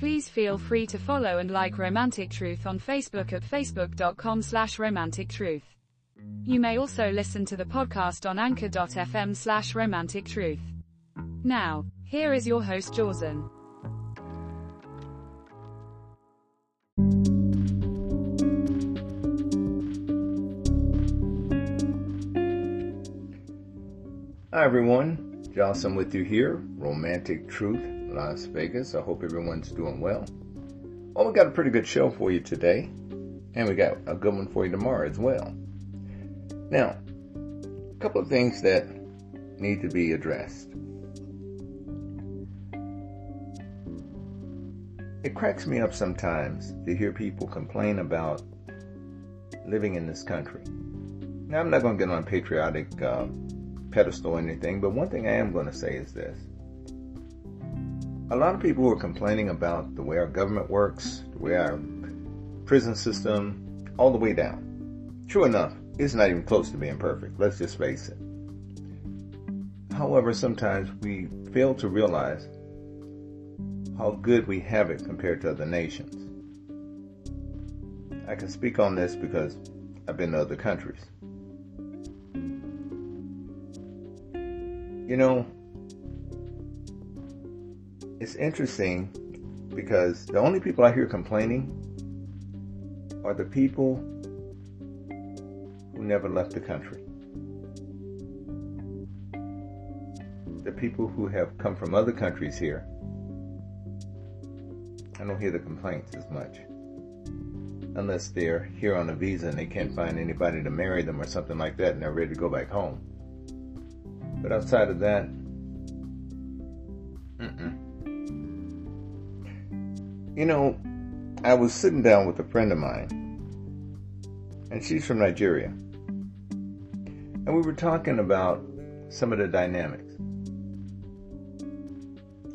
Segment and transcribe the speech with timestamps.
[0.00, 5.28] Please feel free to follow and like Romantic Truth on Facebook at facebook.com slash romantic
[5.28, 5.76] truth.
[6.42, 10.62] You may also listen to the podcast on anchor.fm slash romantic truth.
[11.44, 13.50] Now, here is your host Jausan.
[24.54, 28.94] Hi everyone, Jausan with you here, Romantic Truth, Las Vegas.
[28.94, 30.24] I hope everyone's doing well.
[31.14, 32.90] Well, we got a pretty good show for you today,
[33.54, 35.54] and we got a good one for you tomorrow as well.
[36.70, 36.96] Now,
[37.34, 38.86] a couple of things that
[39.58, 40.68] need to be addressed.
[45.22, 48.42] It cracks me up sometimes to hear people complain about
[49.66, 50.62] living in this country.
[51.46, 53.26] Now, I'm not going to get on a patriotic uh,
[53.90, 56.38] pedestal or anything, but one thing I am going to say is this.
[58.32, 61.80] A lot of people were complaining about the way our government works, the way our
[62.64, 65.24] prison system, all the way down.
[65.26, 67.40] True enough, it's not even close to being perfect.
[67.40, 68.16] Let's just face it.
[69.96, 72.46] However, sometimes we fail to realize
[73.98, 76.14] how good we have it compared to other nations.
[78.28, 79.58] I can speak on this because
[80.06, 81.00] I've been to other countries.
[84.32, 85.44] You know,
[88.20, 89.08] it's interesting
[89.74, 91.74] because the only people I hear complaining
[93.24, 93.96] are the people
[95.96, 97.02] who never left the country.
[100.64, 102.86] The people who have come from other countries here.
[105.18, 106.58] I don't hear the complaints as much.
[107.96, 111.26] Unless they're here on a visa and they can't find anybody to marry them or
[111.26, 113.00] something like that and they're ready to go back home.
[114.42, 115.26] But outside of that,
[117.38, 117.89] mm-mm.
[120.36, 120.78] You know,
[121.42, 123.08] I was sitting down with a friend of mine,
[124.70, 125.66] and she's from Nigeria.
[125.66, 128.64] And we were talking about
[129.08, 130.14] some of the dynamics.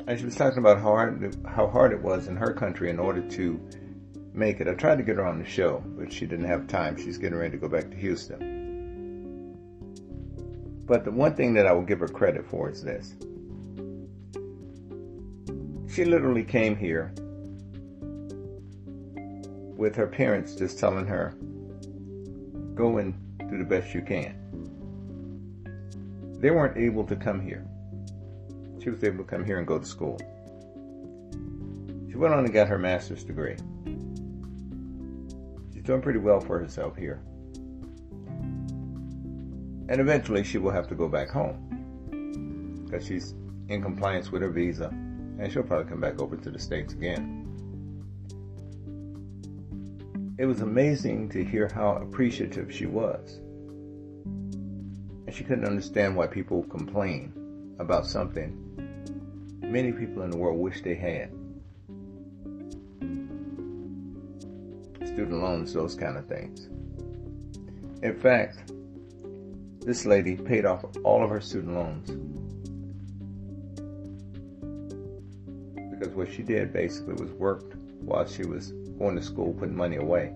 [0.06, 2.98] And she was talking about how hard, how hard it was in her country in
[2.98, 3.60] order to
[4.32, 4.68] make it.
[4.68, 6.96] I tried to get her on the show, but she didn't have time.
[6.96, 8.54] She's getting ready to go back to Houston.
[10.86, 13.16] But the one thing that I will give her credit for is this.
[15.92, 17.12] She literally came here
[19.76, 21.34] with her parents just telling her,
[22.74, 23.14] go and
[23.50, 24.34] do the best you can.
[26.40, 27.66] They weren't able to come here.
[28.82, 30.18] She was able to come here and go to school.
[32.08, 33.56] She went on and got her master's degree.
[35.72, 37.20] She's doing pretty well for herself here.
[39.88, 43.34] And eventually she will have to go back home because she's
[43.68, 47.45] in compliance with her visa and she'll probably come back over to the States again.
[50.38, 53.40] It was amazing to hear how appreciative she was.
[54.26, 57.32] And she couldn't understand why people complain
[57.78, 58.62] about something
[59.62, 61.30] many people in the world wish they had.
[65.06, 66.68] Student loans, those kind of things.
[68.02, 68.72] In fact,
[69.80, 72.10] this lady paid off all of her student loans.
[75.90, 79.96] Because what she did basically was worked while she was going to school, putting money
[79.96, 80.32] away.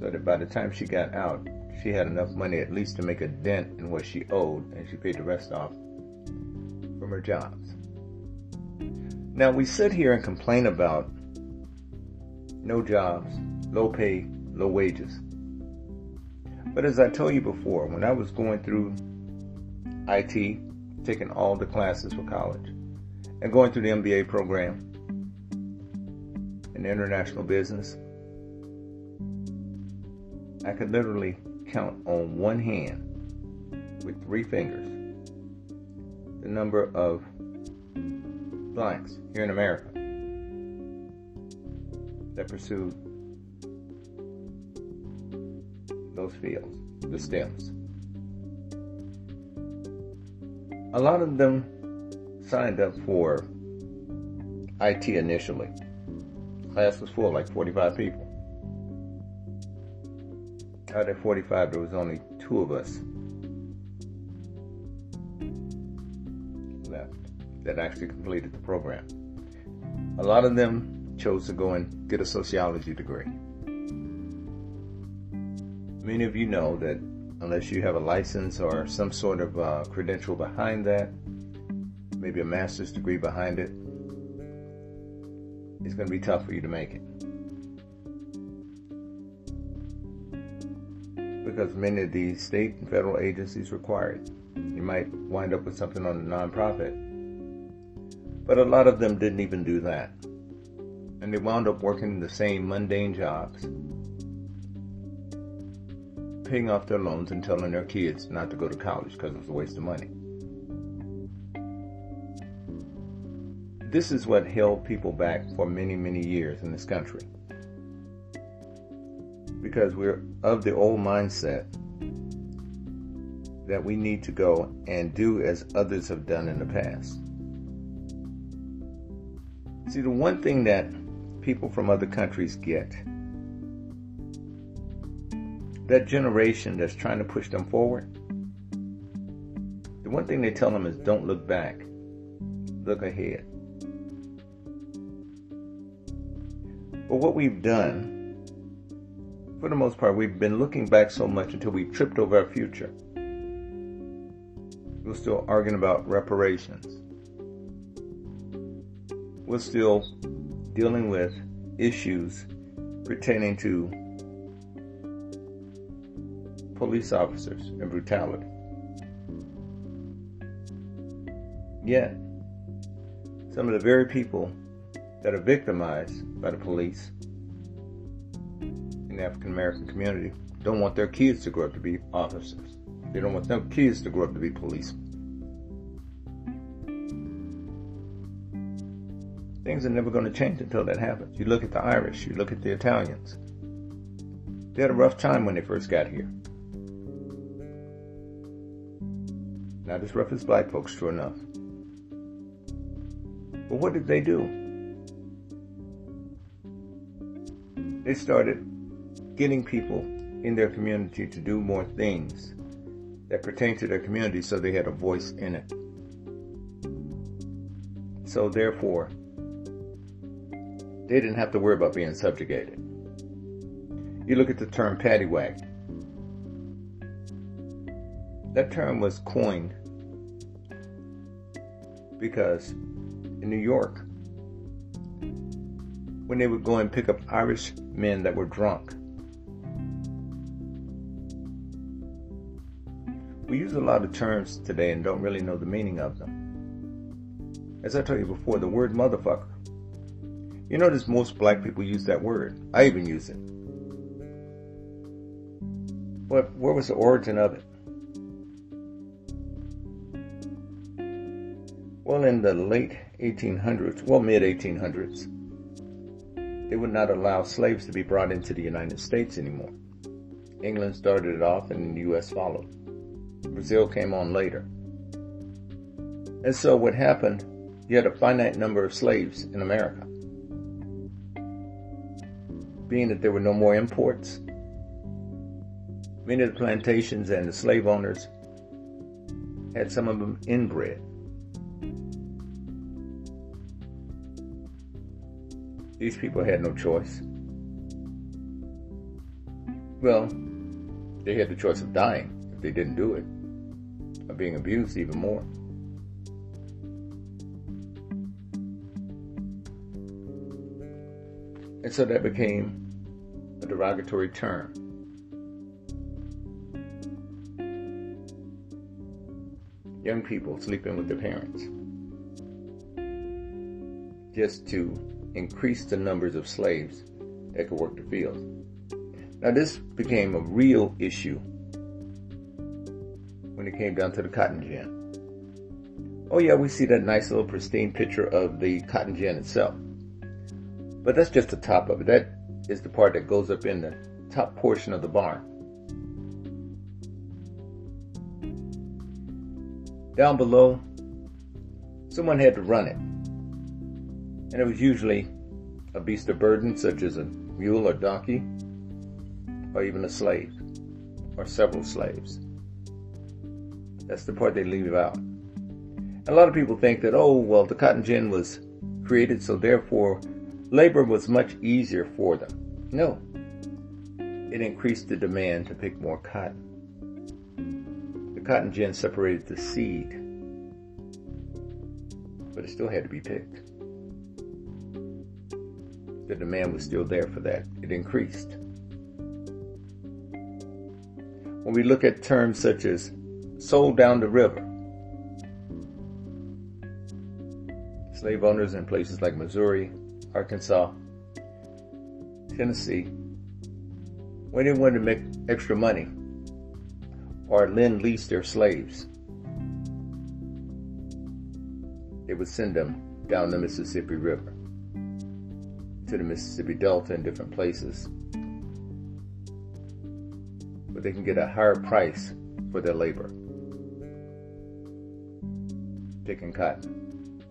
[0.00, 1.46] So that by the time she got out,
[1.82, 4.88] she had enough money at least to make a dent in what she owed, and
[4.88, 7.74] she paid the rest off from her jobs.
[9.34, 11.10] Now we sit here and complain about
[12.62, 13.34] no jobs,
[13.70, 15.20] low pay, low wages.
[16.74, 18.94] But as I told you before, when I was going through
[20.08, 20.60] IT,
[21.04, 22.68] taking all the classes for college,
[23.42, 24.89] and going through the MBA program
[26.80, 27.98] in international business,
[30.64, 31.36] I could literally
[31.70, 33.06] count on one hand
[34.02, 34.88] with three fingers
[36.42, 37.22] the number of
[38.74, 39.90] blacks here in America
[42.34, 42.94] that pursued
[46.16, 46.66] those fields,
[47.02, 47.74] the STEMs.
[50.94, 51.62] A lot of them
[52.42, 53.44] signed up for
[54.80, 55.68] IT initially.
[56.72, 58.26] Class was full, like 45 people.
[60.94, 62.98] Out of 45, there was only two of us
[66.88, 67.12] left
[67.64, 69.06] that actually completed the program.
[70.18, 73.26] A lot of them chose to go and get a sociology degree.
[76.02, 76.98] Many of you know that
[77.40, 81.10] unless you have a license or some sort of uh, credential behind that,
[82.16, 83.70] maybe a master's degree behind it,
[85.84, 87.02] it's going to be tough for you to make it.
[91.44, 94.30] Because many of these state and federal agencies require it.
[94.56, 96.94] You might wind up with something on a nonprofit.
[98.46, 100.12] But a lot of them didn't even do that.
[101.22, 103.62] And they wound up working the same mundane jobs,
[106.48, 109.38] paying off their loans and telling their kids not to go to college because it
[109.38, 110.10] was a waste of money.
[113.90, 117.22] This is what held people back for many, many years in this country.
[119.60, 121.66] Because we're of the old mindset
[123.66, 127.18] that we need to go and do as others have done in the past.
[129.92, 130.88] See, the one thing that
[131.40, 132.92] people from other countries get,
[135.88, 138.14] that generation that's trying to push them forward,
[140.04, 141.80] the one thing they tell them is don't look back,
[142.84, 143.49] look ahead.
[147.10, 148.36] But what we've done,
[149.58, 152.46] for the most part, we've been looking back so much until we tripped over our
[152.46, 152.92] future.
[155.02, 156.86] We're still arguing about reparations.
[159.44, 160.06] We're still
[160.74, 161.34] dealing with
[161.78, 162.46] issues
[163.04, 163.90] pertaining to
[166.76, 168.46] police officers and brutality.
[171.84, 172.12] Yet,
[173.52, 174.52] some of the very people
[175.22, 177.10] that are victimized by the police
[178.60, 180.32] in the African American community
[180.62, 182.76] don't want their kids to grow up to be officers.
[183.12, 184.94] They don't want their kids to grow up to be police.
[189.64, 191.38] Things are never going to change until that happens.
[191.38, 193.36] You look at the Irish, you look at the Italians.
[194.74, 196.28] They had a rough time when they first got here.
[199.84, 201.34] Not as rough as black folks, true enough.
[203.68, 204.59] But what did they do?
[208.10, 208.66] They started
[209.36, 210.00] getting people
[210.42, 212.54] in their community to do more things
[213.28, 215.72] that pertain to their community so they had a voice in it.
[218.28, 219.10] So therefore,
[221.06, 222.80] they didn't have to worry about being subjugated.
[224.26, 225.60] You look at the term paddywhack.
[228.54, 229.72] That term was coined
[232.18, 233.99] because in New York,
[236.30, 238.94] when they would go and pick up Irish men that were drunk.
[243.48, 247.80] We use a lot of terms today and don't really know the meaning of them.
[247.82, 249.48] As I told you before, the word motherfucker.
[250.68, 252.60] You notice most black people use that word.
[252.72, 253.36] I even use it.
[256.28, 257.64] What, where was the origin of it?
[262.04, 265.39] Well, in the late 1800s, well, mid 1800s,
[266.70, 269.70] they would not allow slaves to be brought into the United States anymore.
[270.62, 272.30] England started it off and the U.S.
[272.30, 272.70] followed.
[273.42, 274.64] Brazil came on later.
[276.44, 277.44] And so what happened,
[277.88, 280.06] you had a finite number of slaves in America.
[282.86, 284.38] Being that there were no more imports,
[286.24, 288.28] many of the plantations and the slave owners
[289.74, 291.02] had some of them inbred.
[296.00, 297.20] These people had no choice.
[300.00, 300.28] Well,
[301.24, 303.24] they had the choice of dying if they didn't do it,
[304.30, 305.44] or being abused even more.
[311.84, 312.88] And so that became
[313.62, 314.72] a derogatory term.
[320.02, 321.62] Young people sleeping with their parents.
[324.34, 327.04] Just to increase the numbers of slaves
[327.52, 328.42] that could work the fields.
[329.40, 331.38] Now, this became a real issue
[333.54, 336.28] when it came down to the cotton gin.
[336.30, 339.74] Oh, yeah, we see that nice little pristine picture of the cotton gin itself.
[341.02, 342.06] But that's just the top of it.
[342.06, 342.28] That
[342.68, 343.96] is the part that goes up in the
[344.30, 345.46] top portion of the barn.
[350.16, 350.80] Down below,
[352.10, 352.96] someone had to run it
[354.52, 355.28] and it was usually
[355.94, 358.42] a beast of burden such as a mule or donkey,
[359.74, 360.52] or even a slave,
[361.36, 362.40] or several slaves.
[364.06, 365.16] That's the part they leave out.
[366.28, 368.60] A lot of people think that, oh, well, the cotton gin was
[369.04, 370.20] created, so therefore
[370.70, 372.50] labor was much easier for them.
[372.92, 373.18] No.
[374.52, 376.66] It increased the demand to pick more cotton.
[378.34, 380.10] The cotton gin separated the seed,
[382.54, 383.69] but it still had to be picked.
[386.30, 387.64] The demand was still there for that.
[387.82, 388.56] It increased.
[391.64, 393.10] When we look at terms such as
[393.58, 394.64] sold down the river,
[398.16, 399.90] slave owners in places like Missouri,
[400.32, 400.92] Arkansas,
[402.56, 403.08] Tennessee,
[404.52, 406.06] when they wanted to make extra money
[407.48, 409.08] or lend lease their slaves,
[412.28, 414.54] they would send them down the Mississippi River
[416.10, 418.08] to the Mississippi Delta in different places
[420.88, 422.34] But they can get a higher price
[422.72, 423.30] for their labor
[426.24, 427.42] picking cotton.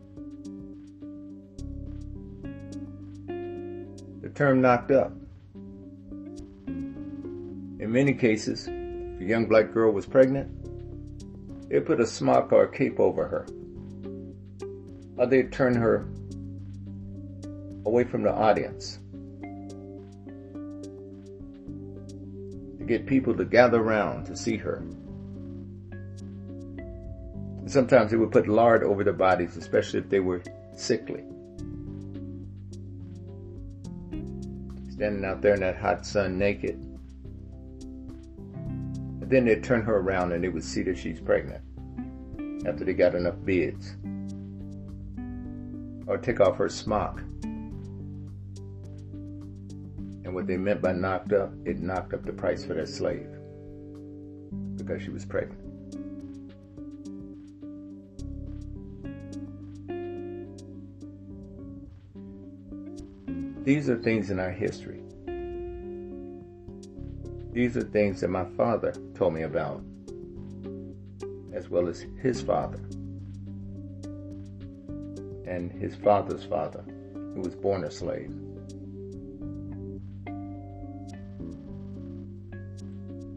[4.22, 5.12] The term knocked up.
[6.68, 10.50] In many cases, if a young black girl was pregnant,
[11.70, 13.48] they'd put a smock or a cape over her.
[15.18, 16.09] Or they'd turn her
[17.90, 19.00] away from the audience
[22.78, 24.84] to get people to gather around to see her.
[27.58, 30.44] And sometimes they would put lard over their bodies, especially if they were
[30.76, 31.24] sickly.
[34.92, 36.76] Standing out there in that hot sun naked.
[39.22, 41.64] And then they'd turn her around and they would see that she's pregnant
[42.68, 43.96] after they got enough bids.
[46.06, 47.24] Or take off her smock
[50.30, 53.28] and what they meant by knocked up, it knocked up the price for that slave
[54.76, 55.60] because she was pregnant.
[63.66, 65.02] These are things in our history.
[67.52, 69.82] These are things that my father told me about,
[71.54, 72.78] as well as his father
[75.48, 76.84] and his father's father,
[77.16, 78.32] who was born a slave.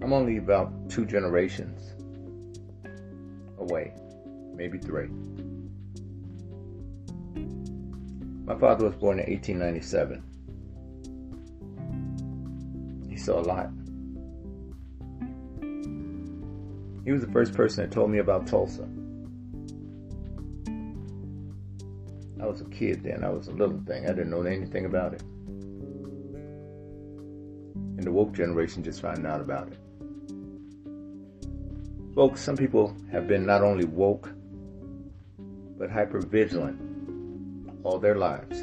[0.02, 1.94] I'm only about two generations
[3.58, 3.94] away,
[4.52, 5.06] maybe three.
[8.44, 10.24] My father was born in 1897.
[13.08, 13.70] He saw a lot.
[17.04, 18.88] He was the first person that told me about Tulsa.
[22.40, 23.22] I was a kid then.
[23.22, 24.06] I was a little thing.
[24.06, 25.22] I didn't know anything about it.
[27.72, 29.78] And the woke generation just found out about it.
[32.14, 34.28] Folks, some people have been not only woke,
[35.78, 36.78] but hyper vigilant
[37.84, 38.62] all their lives.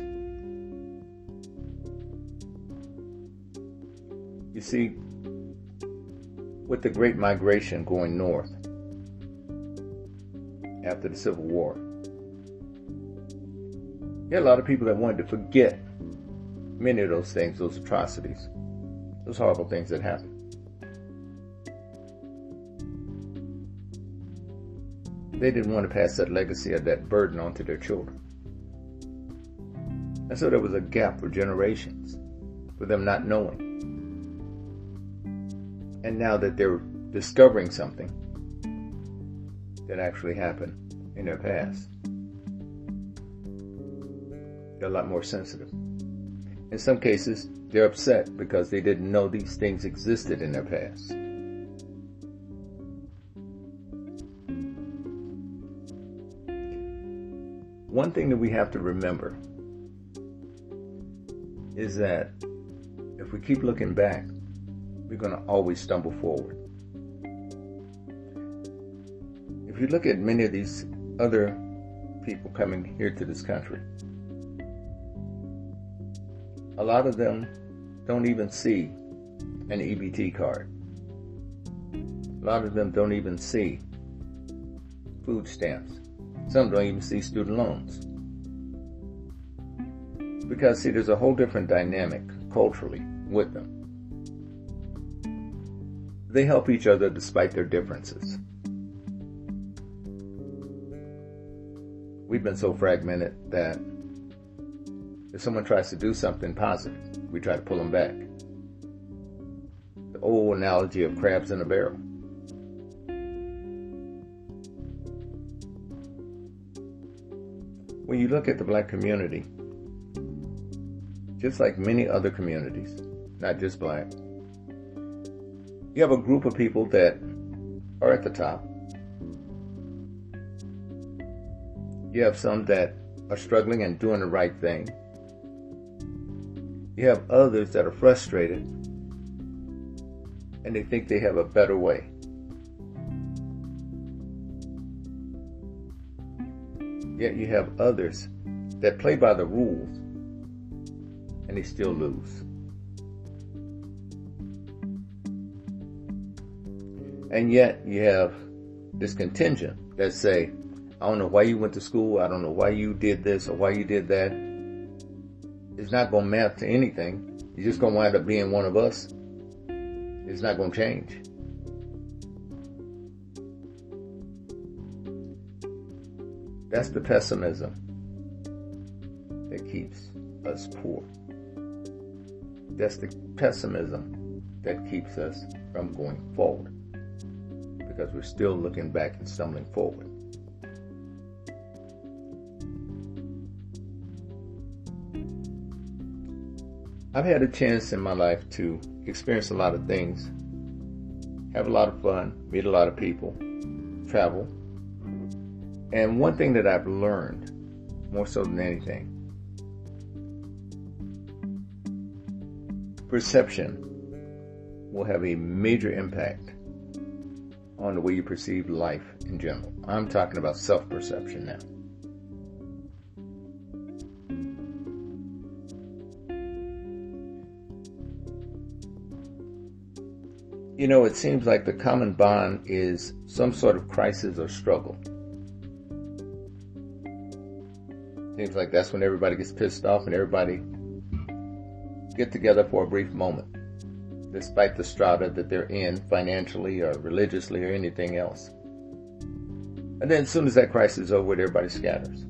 [4.54, 4.92] You see,
[6.68, 8.52] with the Great Migration going north
[10.86, 11.76] after the Civil War,
[14.30, 15.80] there are a lot of people that wanted to forget
[16.78, 18.48] many of those things, those atrocities,
[19.26, 20.29] those horrible things that happened.
[25.40, 28.20] They didn't want to pass that legacy or that burden on to their children.
[30.30, 32.18] And so there was a gap for generations
[32.78, 33.60] for them not knowing.
[36.04, 36.82] And now that they're
[37.12, 38.12] discovering something
[39.88, 41.90] that actually happened in their past,
[44.80, 45.70] they're a lot more sensitive.
[46.72, 51.14] In some cases, they're upset because they didn't know these things existed in their past.
[58.00, 59.38] One thing that we have to remember
[61.76, 62.32] is that
[63.18, 64.24] if we keep looking back,
[65.10, 66.56] we're going to always stumble forward.
[69.68, 70.86] If you look at many of these
[71.20, 71.60] other
[72.24, 73.82] people coming here to this country,
[76.78, 77.50] a lot of them
[78.08, 78.84] don't even see
[79.74, 80.72] an EBT card.
[81.94, 83.82] A lot of them don't even see
[85.26, 85.99] food stamps.
[86.50, 88.06] Some don't even see student loans.
[90.46, 93.76] Because, see, there's a whole different dynamic culturally with them.
[96.28, 98.40] They help each other despite their differences.
[102.28, 103.80] We've been so fragmented that
[105.32, 108.16] If someone tries to do something positive, we try to pull them back.
[110.12, 111.98] The old analogy of crabs in a barrel.
[118.10, 119.46] When you look at the black community,
[121.38, 123.04] just like many other communities,
[123.38, 124.08] not just black,
[125.94, 127.20] you have a group of people that
[128.02, 128.66] are at the top.
[132.12, 132.96] You have some that
[133.30, 134.90] are struggling and doing the right thing.
[136.98, 138.64] You have others that are frustrated
[140.66, 142.09] and they think they have a better way.
[147.20, 148.30] Yet you have others
[148.80, 149.98] that play by the rules
[151.48, 152.42] and they still lose.
[157.32, 158.34] And yet you have
[158.94, 160.52] this contingent that say,
[161.02, 162.20] I don't know why you went to school.
[162.20, 164.32] I don't know why you did this or why you did that
[165.80, 167.42] it's not going to matter to anything.
[167.56, 169.14] You're just going to wind up being one of us.
[169.70, 171.29] It's not going to change.
[176.80, 177.74] That's the pessimism
[179.50, 180.12] that keeps
[180.46, 181.04] us poor.
[182.78, 185.44] That's the pessimism that keeps us
[185.74, 186.74] from going forward
[187.86, 190.08] because we're still looking back and stumbling forward.
[197.14, 200.32] I've had a chance in my life to experience a lot of things,
[201.54, 203.36] have a lot of fun, meet a lot of people,
[204.10, 204.48] travel.
[205.92, 207.52] And one thing that I've learned,
[208.12, 209.16] more so than anything,
[213.08, 213.78] perception
[214.92, 216.52] will have a major impact
[217.80, 219.74] on the way you perceive life in general.
[219.88, 221.60] I'm talking about self perception now.
[230.78, 234.98] You know, it seems like the common bond is some sort of crisis or struggle.
[238.40, 240.62] Seems like that's when everybody gets pissed off and everybody
[242.16, 243.54] get together for a brief moment,
[244.32, 248.50] despite the strata that they're in financially or religiously or anything else.
[250.00, 252.24] And then as soon as that crisis is over, everybody scatters.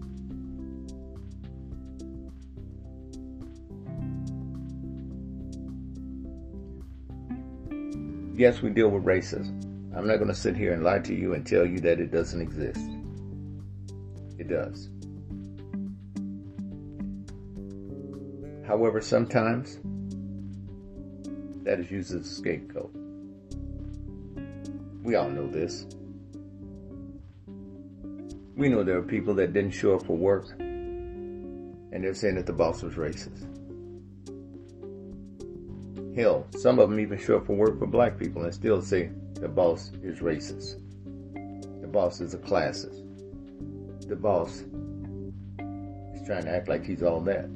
[8.34, 9.64] yes, we deal with racism.
[9.96, 12.12] I'm not going to sit here and lie to you and tell you that it
[12.12, 12.90] doesn't exist.
[14.40, 14.90] It does.
[18.70, 19.80] However, sometimes
[21.64, 22.92] that is used as a scapegoat.
[25.02, 25.88] We all know this.
[28.56, 32.46] We know there are people that didn't show up for work and they're saying that
[32.46, 33.48] the boss was racist.
[36.16, 39.10] Hell, some of them even show up for work for black people and still say
[39.34, 40.76] the boss is racist.
[41.82, 43.04] The boss is a classist.
[44.08, 47.50] The boss is trying to act like he's all that.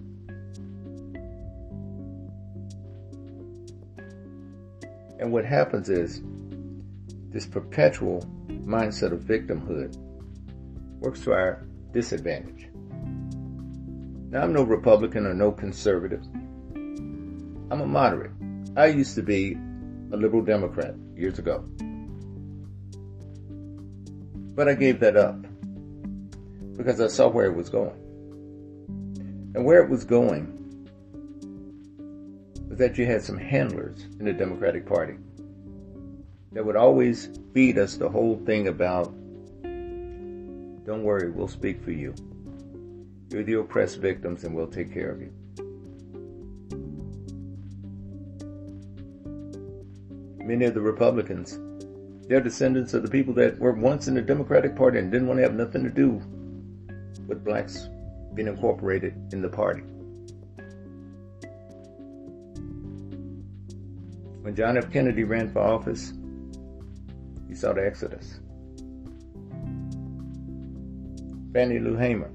[5.23, 6.21] And what happens is
[7.29, 9.95] this perpetual mindset of victimhood
[10.99, 12.67] works to our disadvantage.
[14.29, 16.25] Now, I'm no Republican or no conservative.
[16.75, 18.33] I'm a moderate.
[18.75, 19.53] I used to be
[20.11, 21.63] a liberal Democrat years ago.
[24.55, 25.37] But I gave that up
[26.75, 27.95] because I saw where it was going.
[29.55, 30.62] And where it was going
[32.73, 35.13] was that you had some handlers in the Democratic Party
[36.53, 39.13] that would always feed us the whole thing about
[40.83, 42.15] don't worry, we'll speak for you.
[43.29, 45.31] You're the oppressed victims and we'll take care of you.
[50.39, 51.59] many of the Republicans.
[52.27, 55.37] They're descendants of the people that were once in the Democratic Party and didn't want
[55.37, 56.21] to have nothing to do
[57.27, 57.87] with blacks
[58.33, 59.83] being incorporated in the party.
[64.43, 64.91] When John F.
[64.91, 66.13] Kennedy ran for office,
[67.47, 68.39] he saw the exodus.
[71.53, 72.29] Fannie Lou Hamer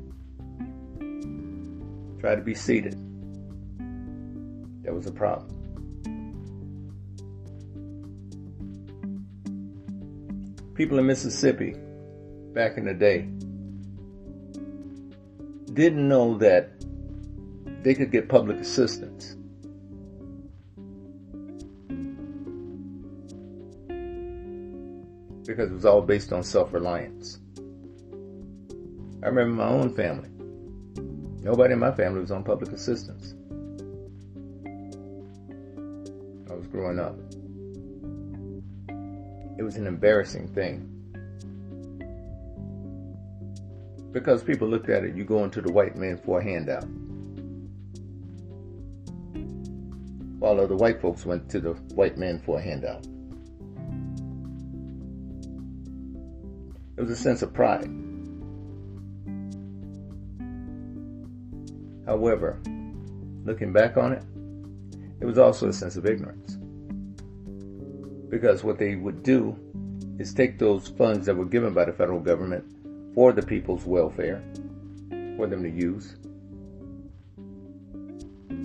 [2.18, 2.94] tried to be seated.
[4.82, 5.58] That was a problem.
[10.78, 11.74] people in Mississippi
[12.54, 13.22] back in the day
[15.74, 16.70] didn't know that
[17.82, 19.36] they could get public assistance.
[25.58, 27.40] Because it was all based on self reliance.
[29.24, 30.28] I remember my own family.
[31.42, 33.34] Nobody in my family was on public assistance.
[36.48, 37.18] I was growing up.
[39.58, 40.94] It was an embarrassing thing.
[44.12, 46.84] Because people looked at it, you going to the white man for a handout.
[50.38, 53.04] While other white folks went to the white man for a handout.
[56.98, 57.88] It was a sense of pride.
[62.04, 62.58] However,
[63.44, 64.24] looking back on it,
[65.20, 66.58] it was also a sense of ignorance.
[68.28, 69.56] Because what they would do
[70.18, 72.64] is take those funds that were given by the federal government
[73.14, 74.42] for the people's welfare
[75.36, 76.16] for them to use.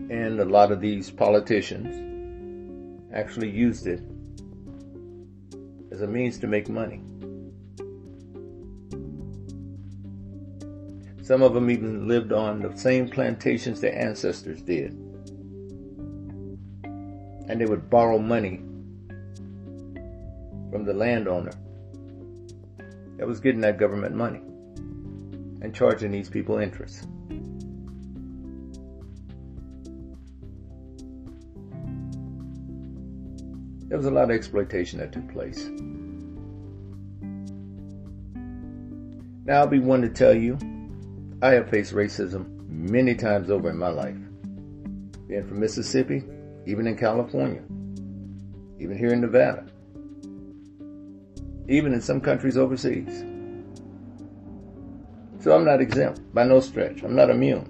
[0.09, 4.01] And a lot of these politicians actually used it
[5.91, 7.03] as a means to make money.
[11.23, 14.91] Some of them even lived on the same plantations their ancestors did.
[17.47, 18.57] And they would borrow money
[20.69, 21.53] from the landowner
[23.17, 24.41] that was getting that government money
[25.62, 27.07] and charging these people interest.
[33.88, 35.69] There was a lot of exploitation that took place.
[39.45, 40.57] Now I'll be one to tell you
[41.43, 44.15] I have faced racism many times over in my life.
[45.27, 46.23] Being from Mississippi,
[46.65, 47.62] even in California,
[48.79, 49.65] even here in Nevada,
[51.67, 53.25] even in some countries overseas.
[55.41, 57.03] So I'm not exempt by no stretch.
[57.03, 57.69] I'm not immune.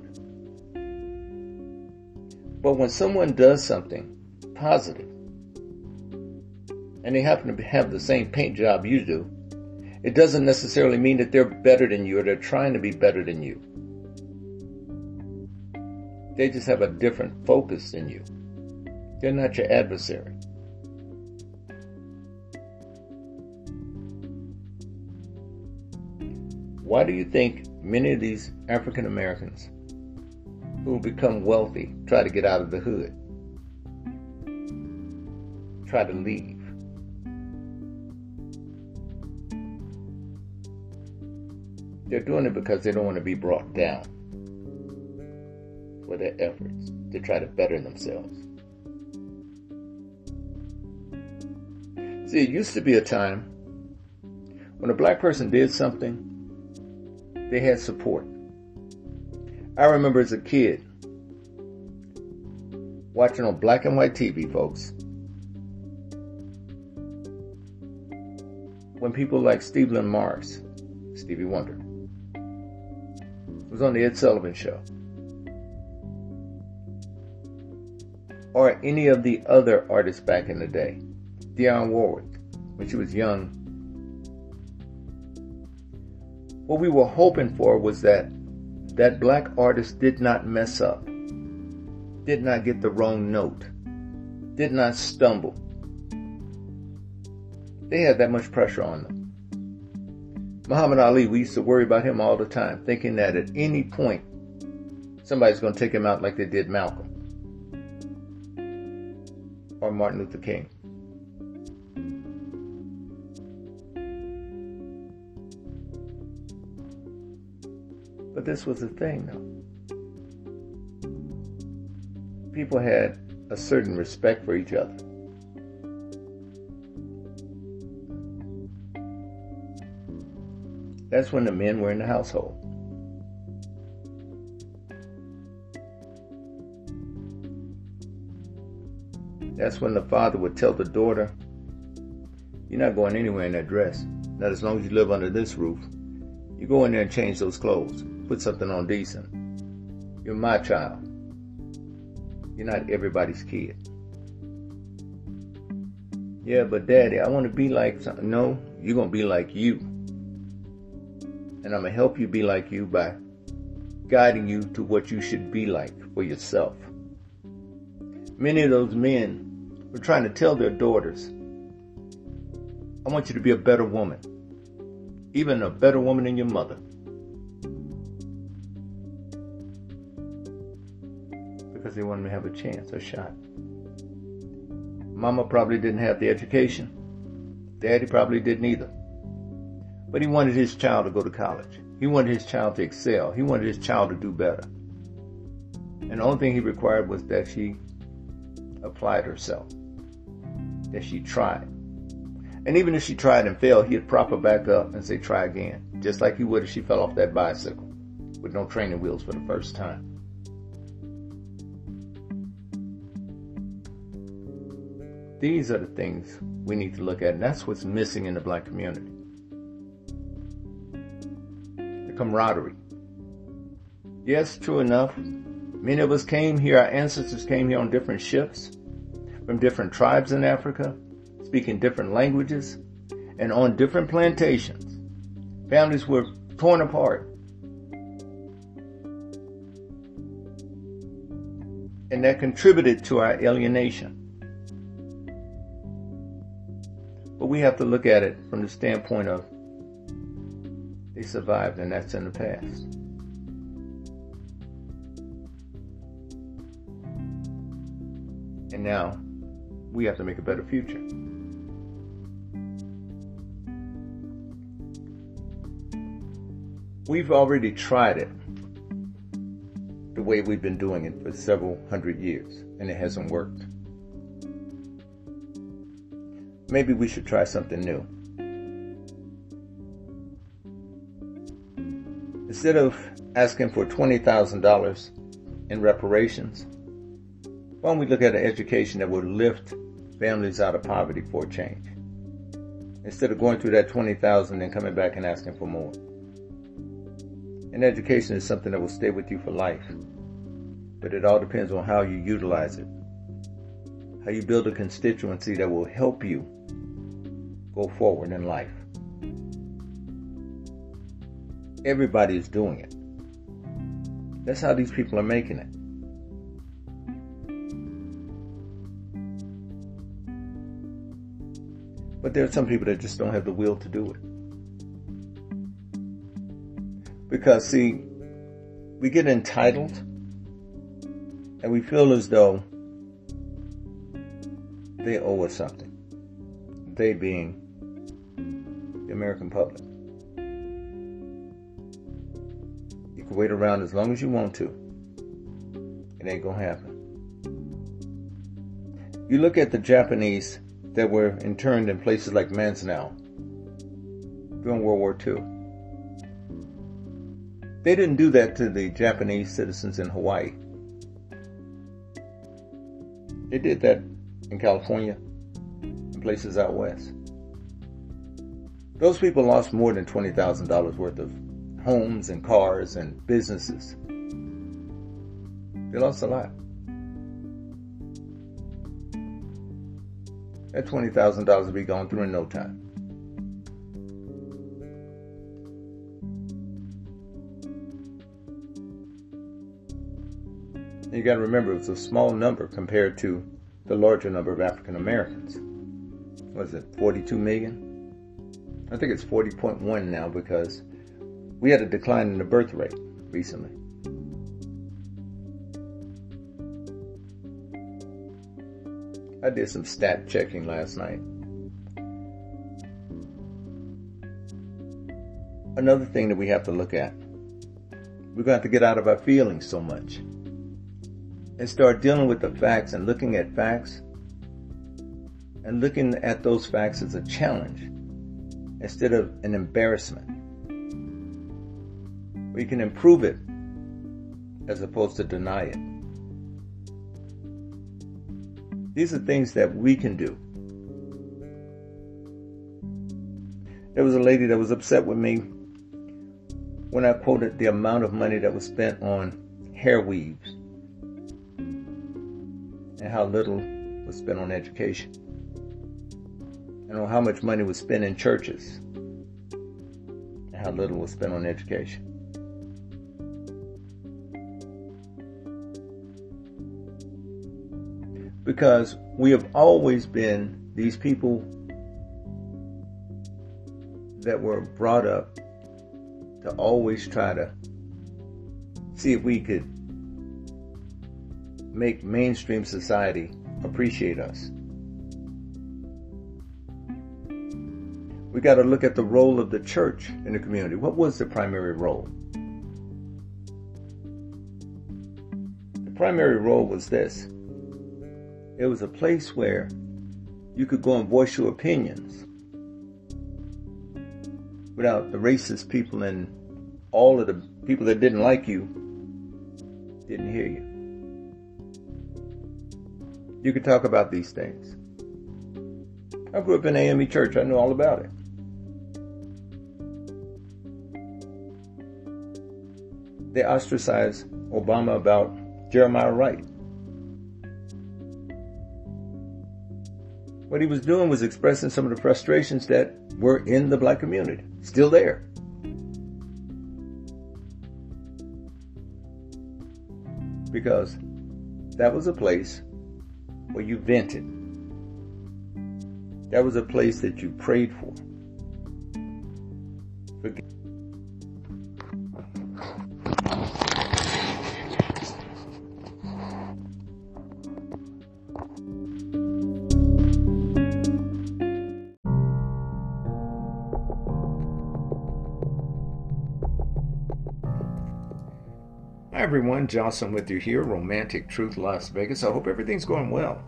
[2.62, 4.16] But when someone does something
[4.54, 5.10] positive,
[7.04, 9.28] and they happen to have the same paint job you do,
[10.04, 13.24] it doesn't necessarily mean that they're better than you or they're trying to be better
[13.24, 13.62] than you.
[16.36, 18.24] They just have a different focus than you.
[19.22, 20.34] They're not your adversary.
[26.82, 29.70] Why do you think many of these African Americans
[30.84, 33.16] who become wealthy try to get out of the hood?
[35.88, 36.53] Try to leave.
[42.14, 44.04] They're doing it because they don't want to be brought down
[46.06, 48.38] for their efforts to try to better themselves.
[52.32, 53.50] See, it used to be a time
[54.78, 56.30] when a black person did something,
[57.50, 58.28] they had support.
[59.76, 60.86] I remember as a kid
[63.16, 64.94] watching on black and white TV, folks,
[69.00, 70.62] when people like Stevland Morris,
[71.16, 71.83] Stevie Wonder,
[73.74, 74.80] was on the Ed Sullivan Show.
[78.54, 81.00] Or any of the other artists back in the day.
[81.56, 82.40] Dionne Warwick,
[82.76, 83.50] when she was young.
[86.68, 88.28] What we were hoping for was that
[88.96, 91.04] that black artist did not mess up,
[92.26, 93.66] did not get the wrong note,
[94.54, 95.56] did not stumble.
[97.90, 99.23] They had that much pressure on them.
[100.68, 103.84] Muhammad Ali, we used to worry about him all the time, thinking that at any
[103.84, 104.24] point
[105.24, 107.10] somebody's going to take him out like they did Malcolm
[109.82, 110.70] or Martin Luther King.
[118.34, 119.50] But this was the thing, though.
[122.54, 124.96] People had a certain respect for each other.
[131.14, 132.58] That's when the men were in the household.
[139.56, 141.32] That's when the father would tell the daughter,
[142.68, 144.08] You're not going anywhere in that dress.
[144.40, 145.78] Not as long as you live under this roof.
[146.58, 148.04] You go in there and change those clothes.
[148.28, 149.30] Put something on decent.
[150.26, 151.04] You're my child.
[152.58, 153.78] You're not everybody's kid.
[156.44, 158.02] Yeah, but daddy, I want to be like.
[158.24, 159.93] No, you're going to be like you.
[161.64, 163.16] And I'm going to help you be like you by
[164.08, 166.76] guiding you to what you should be like for yourself.
[168.38, 171.30] Many of those men were trying to tell their daughters,
[173.06, 174.20] I want you to be a better woman,
[175.34, 176.76] even a better woman than your mother.
[181.74, 183.34] Because they wanted to have a chance, a shot.
[185.14, 186.92] Mama probably didn't have the education.
[187.80, 188.90] Daddy probably didn't either.
[190.14, 191.80] But he wanted his child to go to college.
[192.00, 193.32] He wanted his child to excel.
[193.32, 194.62] He wanted his child to do better.
[196.02, 197.78] And the only thing he required was that she
[198.84, 199.66] applied herself,
[200.92, 201.64] that she tried.
[201.64, 205.46] And even if she tried and failed, he'd prop her back up and say, try
[205.46, 207.92] again, just like he would if she fell off that bicycle
[208.40, 210.12] with no training wheels for the first time.
[215.40, 218.42] These are the things we need to look at, and that's what's missing in the
[218.42, 219.13] black community.
[222.24, 222.76] Camaraderie.
[224.26, 228.78] Yes, true enough, many of us came here, our ancestors came here on different ships
[229.46, 230.96] from different tribes in Africa,
[231.44, 232.78] speaking different languages,
[233.40, 235.02] and on different plantations.
[235.70, 236.26] Families were
[236.58, 237.30] torn apart.
[242.10, 244.20] And that contributed to our alienation.
[247.38, 249.46] But we have to look at it from the standpoint of
[251.16, 252.84] they survived and that's in the past.
[258.74, 259.20] And now
[259.92, 261.02] we have to make a better future.
[267.08, 268.30] We've already tried it
[270.16, 273.64] the way we've been doing it for several hundred years, and it hasn't worked
[276.74, 278.06] maybe we should try something new.
[282.54, 282.96] Instead of
[283.36, 286.68] asking for $20,000 in reparations,
[287.82, 289.74] why don't we look at an education that would lift
[290.20, 291.88] families out of poverty for a change?
[293.06, 295.92] Instead of going through that 20,000 and coming back and asking for more.
[297.74, 299.84] And education is something that will stay with you for life.
[301.00, 302.86] But it all depends on how you utilize it.
[304.26, 306.46] How you build a constituency that will help you
[307.74, 308.83] go forward in life.
[311.86, 312.96] Everybody is doing it.
[314.46, 315.68] That's how these people are making it.
[322.22, 324.18] But there are some people that just don't have the will to do it.
[327.30, 328.02] Because, see,
[329.00, 329.92] we get entitled
[331.64, 332.64] and we feel as though
[335.00, 335.92] they owe us something.
[336.94, 337.60] They being
[339.08, 339.82] the American public.
[343.34, 344.66] Can wait around as long as you want to.
[346.20, 346.92] It ain't gonna happen.
[349.30, 350.60] You look at the Japanese
[350.94, 353.12] that were interned in places like Manzanar
[354.62, 355.44] during World War II.
[357.82, 360.54] They didn't do that to the Japanese citizens in Hawaii.
[363.50, 364.02] They did that
[364.52, 365.18] in California
[365.82, 367.12] and places out west.
[368.96, 371.32] Those people lost more than $20,000 worth of
[371.84, 373.96] homes and cars and businesses.
[375.92, 376.52] They lost a lot.
[380.72, 382.84] That $20,000 will be gone through in no time.
[391.14, 393.46] you got to remember, it's a small number compared to
[393.86, 395.60] the larger number of African Americans.
[396.56, 398.88] Was it 42 million?
[398.92, 400.82] I think it's 40.1 now because
[401.64, 402.94] we had a decline in the birth rate
[403.32, 403.70] recently.
[409.42, 411.22] I did some stat checking last night.
[415.78, 418.98] Another thing that we have to look at, we're going to have to get out
[418.98, 424.02] of our feelings so much and start dealing with the facts and looking at facts
[425.64, 427.84] and looking at those facts as a challenge
[428.82, 430.43] instead of an embarrassment.
[432.54, 433.38] We can improve it
[434.68, 435.78] as opposed to deny it.
[438.94, 440.38] These are things that we can do.
[443.96, 445.38] There was a lady that was upset with me
[446.92, 449.40] when I quoted the amount of money that was spent on
[449.76, 450.50] hair weaves
[451.58, 453.58] and how little
[454.06, 455.12] was spent on education
[456.90, 458.80] and on how much money was spent in churches
[459.54, 462.03] and how little was spent on education.
[468.54, 471.40] Because we have always been these people
[474.20, 475.34] that were brought up
[476.44, 477.52] to always try to
[478.94, 479.68] see if we could
[481.74, 483.32] make mainstream society
[483.64, 484.52] appreciate us.
[488.32, 490.76] we got to look at the role of the church in the community.
[490.76, 492.08] What was the primary role?
[495.84, 497.28] The primary role was this
[498.58, 499.70] it was a place where
[500.56, 502.26] you could go and voice your opinions
[504.76, 506.28] without the racist people and
[506.92, 507.36] all of the
[507.66, 508.62] people that didn't like you
[510.08, 510.70] didn't hear you.
[513.42, 514.76] You could talk about these things.
[516.34, 517.36] I grew up in AME church.
[517.36, 518.10] I know all about it.
[523.34, 525.36] They ostracized Obama about
[525.72, 526.46] Jeremiah Wright.
[530.54, 534.00] What he was doing was expressing some of the frustrations that were in the black
[534.00, 535.26] community, still there.
[540.52, 540.96] Because
[541.78, 542.62] that was a place
[543.54, 544.24] where you vented.
[546.30, 547.92] That was a place that you prayed for.
[550.22, 550.53] Forget
[569.36, 572.24] everyone, Jausan with you here, Romantic Truth Las Vegas.
[572.24, 573.42] I hope everything's going well.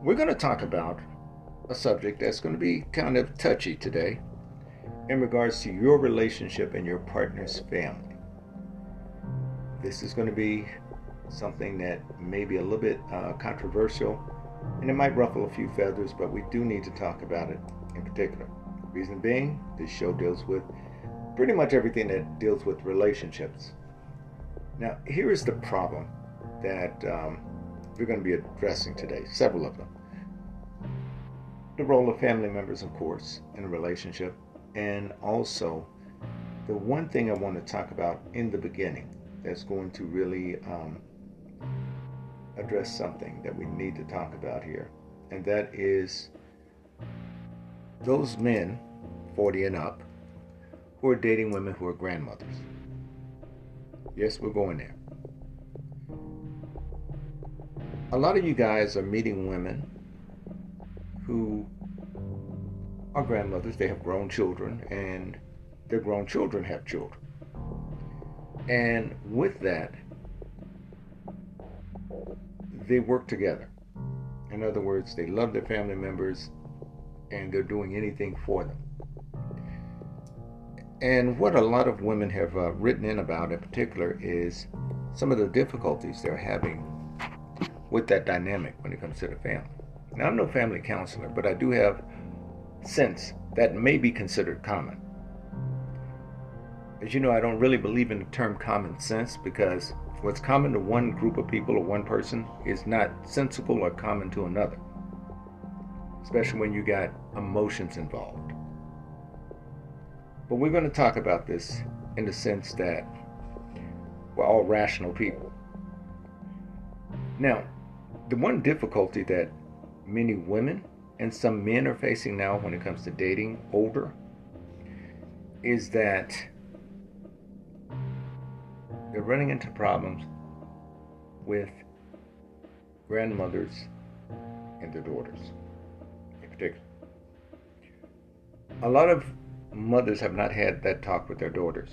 [0.00, 1.00] We're going to talk about
[1.68, 4.20] a subject that's going to be kind of touchy today
[5.08, 8.14] in regards to your relationship and your partner's family.
[9.82, 10.64] This is going to be
[11.28, 14.22] something that may be a little bit uh, controversial
[14.80, 17.58] and it might ruffle a few feathers, but we do need to talk about it
[17.96, 18.48] in particular.
[18.92, 20.62] Reason being, this show deals with
[21.34, 23.72] pretty much everything that deals with relationships
[24.78, 26.08] now, here is the problem
[26.62, 27.40] that um,
[27.96, 29.88] we're going to be addressing today, several of them.
[31.76, 34.34] The role of family members, of course, in a relationship,
[34.74, 35.86] and also
[36.66, 40.56] the one thing I want to talk about in the beginning that's going to really
[40.66, 41.00] um,
[42.56, 44.90] address something that we need to talk about here,
[45.30, 46.30] and that is
[48.02, 48.78] those men,
[49.36, 50.02] 40 and up,
[51.00, 52.56] who are dating women who are grandmothers.
[54.16, 54.94] Yes, we're going there.
[58.12, 59.90] A lot of you guys are meeting women
[61.26, 61.66] who
[63.14, 65.36] are grandmothers, they have grown children, and
[65.88, 67.18] their grown children have children.
[68.68, 69.92] And with that,
[72.86, 73.68] they work together.
[74.52, 76.50] In other words, they love their family members
[77.32, 78.76] and they're doing anything for them.
[81.04, 84.68] And what a lot of women have uh, written in about in particular is
[85.12, 86.82] some of the difficulties they're having
[87.90, 89.68] with that dynamic when it comes to the family.
[90.16, 92.02] Now, I'm no family counselor, but I do have
[92.86, 94.98] sense that may be considered common.
[97.02, 100.72] As you know, I don't really believe in the term common sense because what's common
[100.72, 104.78] to one group of people or one person is not sensible or common to another,
[106.22, 108.53] especially when you got emotions involved.
[110.48, 111.82] But we're going to talk about this
[112.16, 113.06] in the sense that
[114.36, 115.52] we're all rational people.
[117.38, 117.64] Now,
[118.28, 119.50] the one difficulty that
[120.06, 120.84] many women
[121.18, 124.12] and some men are facing now when it comes to dating older
[125.62, 126.36] is that
[129.12, 130.24] they're running into problems
[131.46, 131.70] with
[133.08, 133.88] grandmothers
[134.82, 135.38] and their daughters
[136.42, 136.82] in particular.
[138.82, 139.24] A lot of
[139.74, 141.90] mothers have not had that talk with their daughters.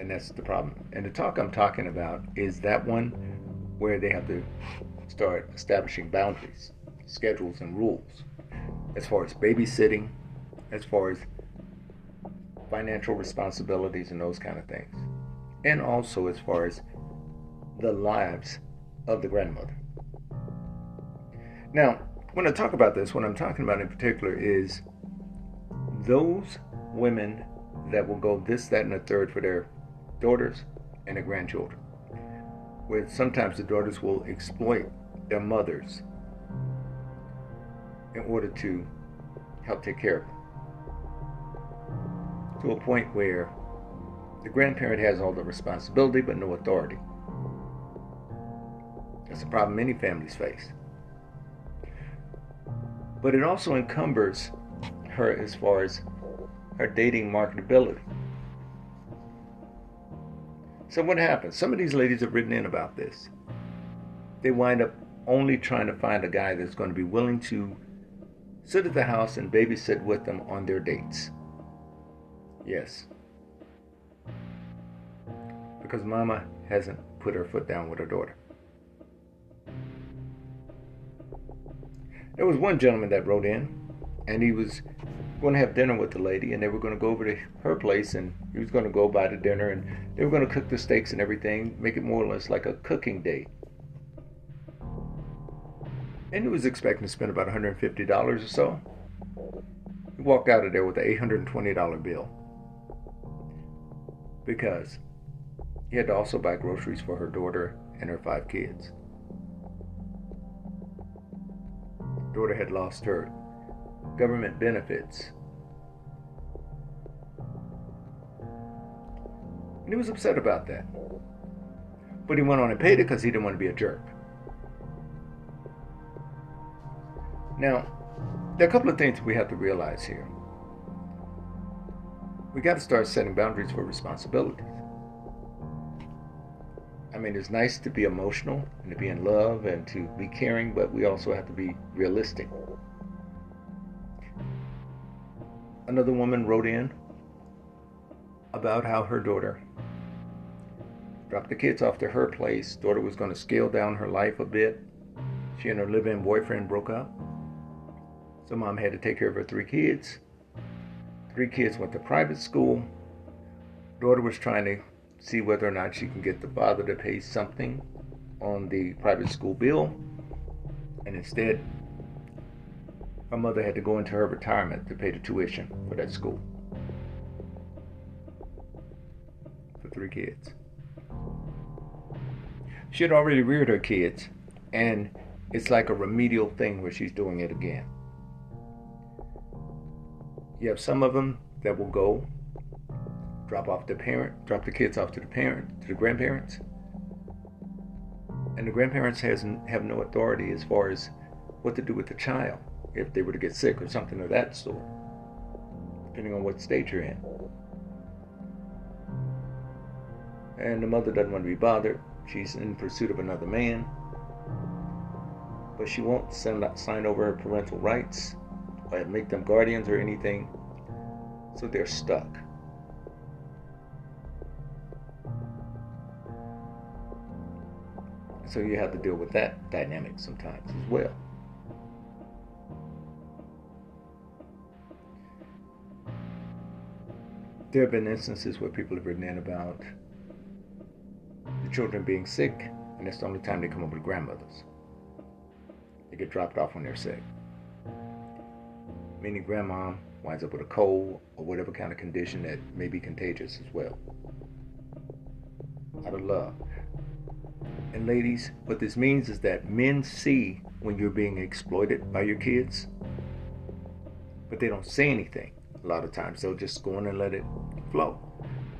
[0.00, 0.84] And that's the problem.
[0.92, 3.10] And the talk I'm talking about is that one
[3.78, 4.44] where they have to
[5.08, 6.72] start establishing boundaries,
[7.06, 8.24] schedules, and rules
[8.96, 10.08] as far as babysitting,
[10.72, 11.18] as far as
[12.68, 14.94] financial responsibilities, and those kind of things.
[15.64, 16.80] And also as far as
[17.80, 18.58] the lives
[19.06, 19.76] of the grandmother.
[21.72, 22.00] Now,
[22.34, 24.82] when I talk about this, what I'm talking about in particular is
[26.00, 26.58] those
[26.92, 27.44] women
[27.90, 29.68] that will go this, that, and a third for their
[30.20, 30.64] daughters
[31.06, 31.78] and their grandchildren.
[32.86, 34.90] Where sometimes the daughters will exploit
[35.28, 36.02] their mothers
[38.14, 38.86] in order to
[39.64, 40.36] help take care of them.
[42.62, 43.50] To a point where
[44.42, 46.96] the grandparent has all the responsibility but no authority.
[49.28, 50.72] That's a problem many families face
[53.22, 54.50] but it also encumbers
[55.08, 56.02] her as far as
[56.78, 58.00] her dating marketability.
[60.88, 61.56] So, what happens?
[61.56, 63.30] Some of these ladies have written in about this.
[64.42, 64.94] They wind up
[65.26, 67.76] only trying to find a guy that's going to be willing to
[68.64, 71.30] sit at the house and babysit with them on their dates.
[72.66, 73.06] Yes.
[75.92, 78.34] because mama hasn't put her foot down with her daughter.
[82.36, 83.68] There was one gentleman that wrote in,
[84.26, 84.82] and he was
[85.40, 87.36] going to have dinner with the lady, and they were going to go over to
[87.62, 89.84] her place, and he was going to go buy the dinner, and
[90.16, 92.64] they were going to cook the steaks and everything, make it more or less like
[92.64, 93.48] a cooking date.
[96.32, 98.80] And he was expecting to spend about $150 or so.
[100.16, 102.28] He walked out of there with an $820 bill
[104.46, 104.98] because
[105.90, 108.92] he had to also buy groceries for her daughter and her five kids.
[112.32, 113.30] Daughter had lost her
[114.18, 115.30] government benefits.
[119.84, 120.86] And he was upset about that.
[122.26, 124.00] But he went on and paid it because he didn't want to be a jerk.
[127.58, 127.86] Now,
[128.56, 130.28] there are a couple of things we have to realize here.
[132.54, 134.71] We got to start setting boundaries for responsibilities.
[137.22, 140.26] I mean, it's nice to be emotional and to be in love and to be
[140.26, 142.48] caring, but we also have to be realistic.
[145.86, 146.92] Another woman wrote in
[148.54, 149.62] about how her daughter
[151.30, 152.74] dropped the kids off to her place.
[152.74, 154.80] Daughter was going to scale down her life a bit.
[155.60, 157.08] She and her live-in boyfriend broke up.
[158.48, 160.18] So mom had to take care of her three kids.
[161.32, 162.84] Three kids went to private school.
[164.00, 164.82] Daughter was trying to
[165.22, 167.80] see whether or not she can get the father to pay something
[168.40, 169.94] on the private school bill.
[171.06, 171.64] And instead,
[173.30, 176.40] her mother had to go into her retirement to pay the tuition for that school.
[179.80, 180.50] For three kids.
[182.90, 184.28] She had already reared her kids,
[184.72, 185.08] and
[185.52, 187.86] it's like a remedial thing where she's doing it again.
[190.60, 192.26] You have some of them that will go
[193.52, 196.60] drop off the parent, drop the kids off to the parent, to the grandparents,
[198.56, 201.10] and the grandparents has have no authority as far as
[201.60, 202.58] what to do with the child
[202.94, 204.82] if they were to get sick or something of that sort,
[206.08, 207.18] depending on what state you're in.
[210.56, 212.00] And the mother doesn't want to be bothered.
[212.32, 213.84] She's in pursuit of another man,
[215.76, 218.34] but she won't send, sign over her parental rights
[218.90, 220.48] or make them guardians or anything.
[221.56, 222.38] So they're stuck.
[228.52, 231.10] So you have to deal with that dynamic sometimes as well.
[237.72, 239.80] There have been instances where people have written in about
[241.64, 244.64] the children being sick, and it's the only time they come over to grandmothers.
[246.10, 247.22] They get dropped off when they're sick.
[249.22, 253.00] Meaning grandma winds up with a cold or whatever kind of condition that may be
[253.00, 253.96] contagious as well.
[256.06, 256.52] Out of love.
[257.92, 262.38] And ladies, what this means is that men see when you're being exploited by your
[262.38, 262.88] kids,
[264.48, 265.52] but they don't say anything.
[265.84, 267.44] A lot of times they'll just go in and let it
[267.90, 268.18] flow.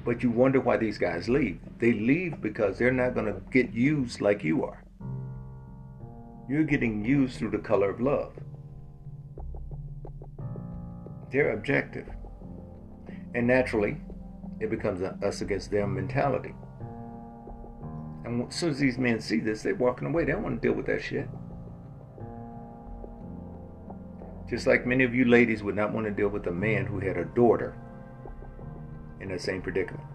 [0.05, 1.61] But you wonder why these guys leave.
[1.79, 4.83] They leave because they're not going to get used like you are.
[6.49, 8.33] You're getting used through the color of love
[11.31, 12.09] They're objective.
[13.35, 13.97] And naturally,
[14.61, 16.55] it becomes us against them mentality.
[18.33, 20.25] And as soon as these men see this, they're walking away.
[20.25, 21.29] They don't want to deal with that shit.
[24.49, 26.99] Just like many of you ladies would not want to deal with a man who
[26.99, 27.75] had a daughter
[29.21, 30.07] in that same predicament.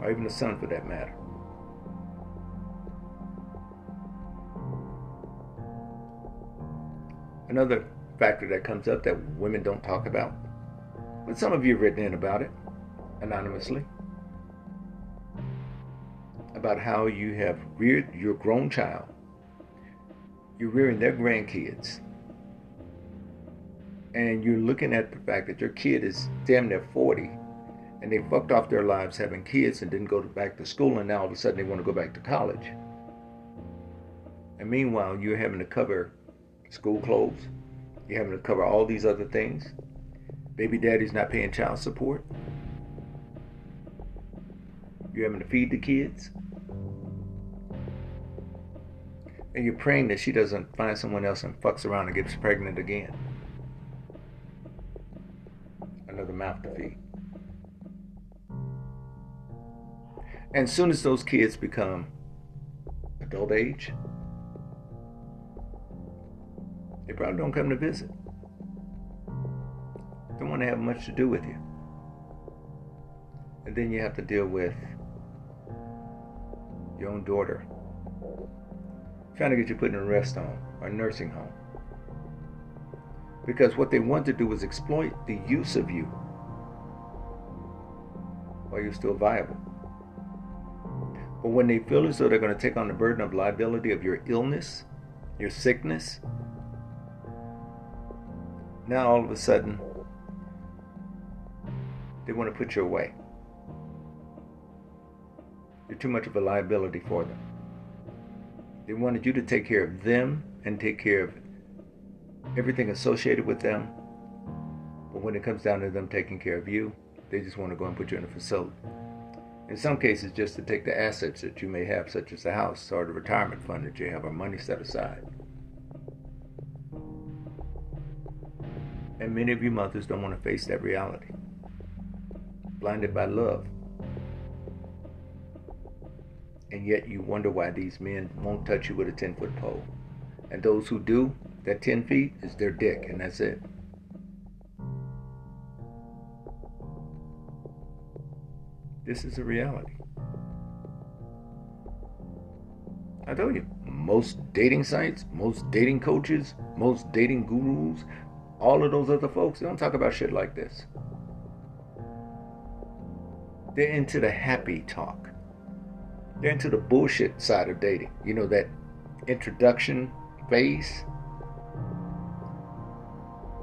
[0.00, 1.14] Or even a son for that matter.
[7.50, 7.84] Another
[8.18, 10.32] factor that comes up that women don't talk about.
[11.26, 12.50] But some of you have written in about it
[13.20, 13.84] anonymously
[16.62, 19.04] about how you have reared your grown child,
[20.60, 22.00] you're rearing their grandkids,
[24.14, 27.30] and you're looking at the fact that your kid is damn near 40
[28.02, 31.08] and they fucked off their lives having kids and didn't go back to school, and
[31.08, 32.66] now all of a sudden they want to go back to college.
[34.58, 36.12] And meanwhile, you're having to cover
[36.70, 37.48] school clothes,
[38.08, 39.72] you're having to cover all these other things.
[40.56, 42.24] Baby daddy's not paying child support.
[45.14, 46.30] You're having to feed the kids.
[49.54, 52.78] And you're praying that she doesn't find someone else and fucks around and gets pregnant
[52.78, 53.12] again.
[56.08, 56.96] Another mouth to feed.
[60.54, 62.06] And as soon as those kids become
[63.20, 63.92] adult age,
[67.06, 68.10] they probably don't come to visit.
[70.38, 71.56] Don't want to have much to do with you.
[73.66, 74.74] And then you have to deal with
[76.98, 77.66] your own daughter
[79.36, 81.52] trying to get you put in a rest home or nursing home.
[83.46, 86.04] Because what they want to do is exploit the use of you
[88.70, 89.56] while you're still viable.
[91.42, 93.90] But when they feel as though they're going to take on the burden of liability
[93.90, 94.84] of your illness,
[95.38, 96.20] your sickness,
[98.86, 99.80] now all of a sudden
[102.26, 103.12] they want to put you away.
[105.88, 107.51] You're too much of a liability for them.
[108.92, 111.32] They wanted you to take care of them and take care of
[112.58, 113.88] everything associated with them.
[115.14, 116.92] But when it comes down to them taking care of you,
[117.30, 118.76] they just want to go and put you in a facility.
[119.70, 122.52] In some cases, just to take the assets that you may have, such as the
[122.52, 125.24] house or the retirement fund that you have or money set aside.
[129.20, 131.30] And many of you mothers don't want to face that reality.
[132.78, 133.66] Blinded by love.
[136.72, 139.84] And yet you wonder why these men won't touch you with a 10 foot pole.
[140.50, 143.60] And those who do, that 10 feet is their dick, and that's it.
[149.04, 149.92] This is a reality.
[153.26, 158.04] I told you, most dating sites, most dating coaches, most dating gurus,
[158.58, 160.86] all of those other folks, they don't talk about shit like this.
[163.76, 165.31] They're into the happy talk.
[166.42, 168.10] They're into the bullshit side of dating.
[168.24, 168.66] You know, that
[169.26, 170.12] introduction
[170.50, 171.04] phase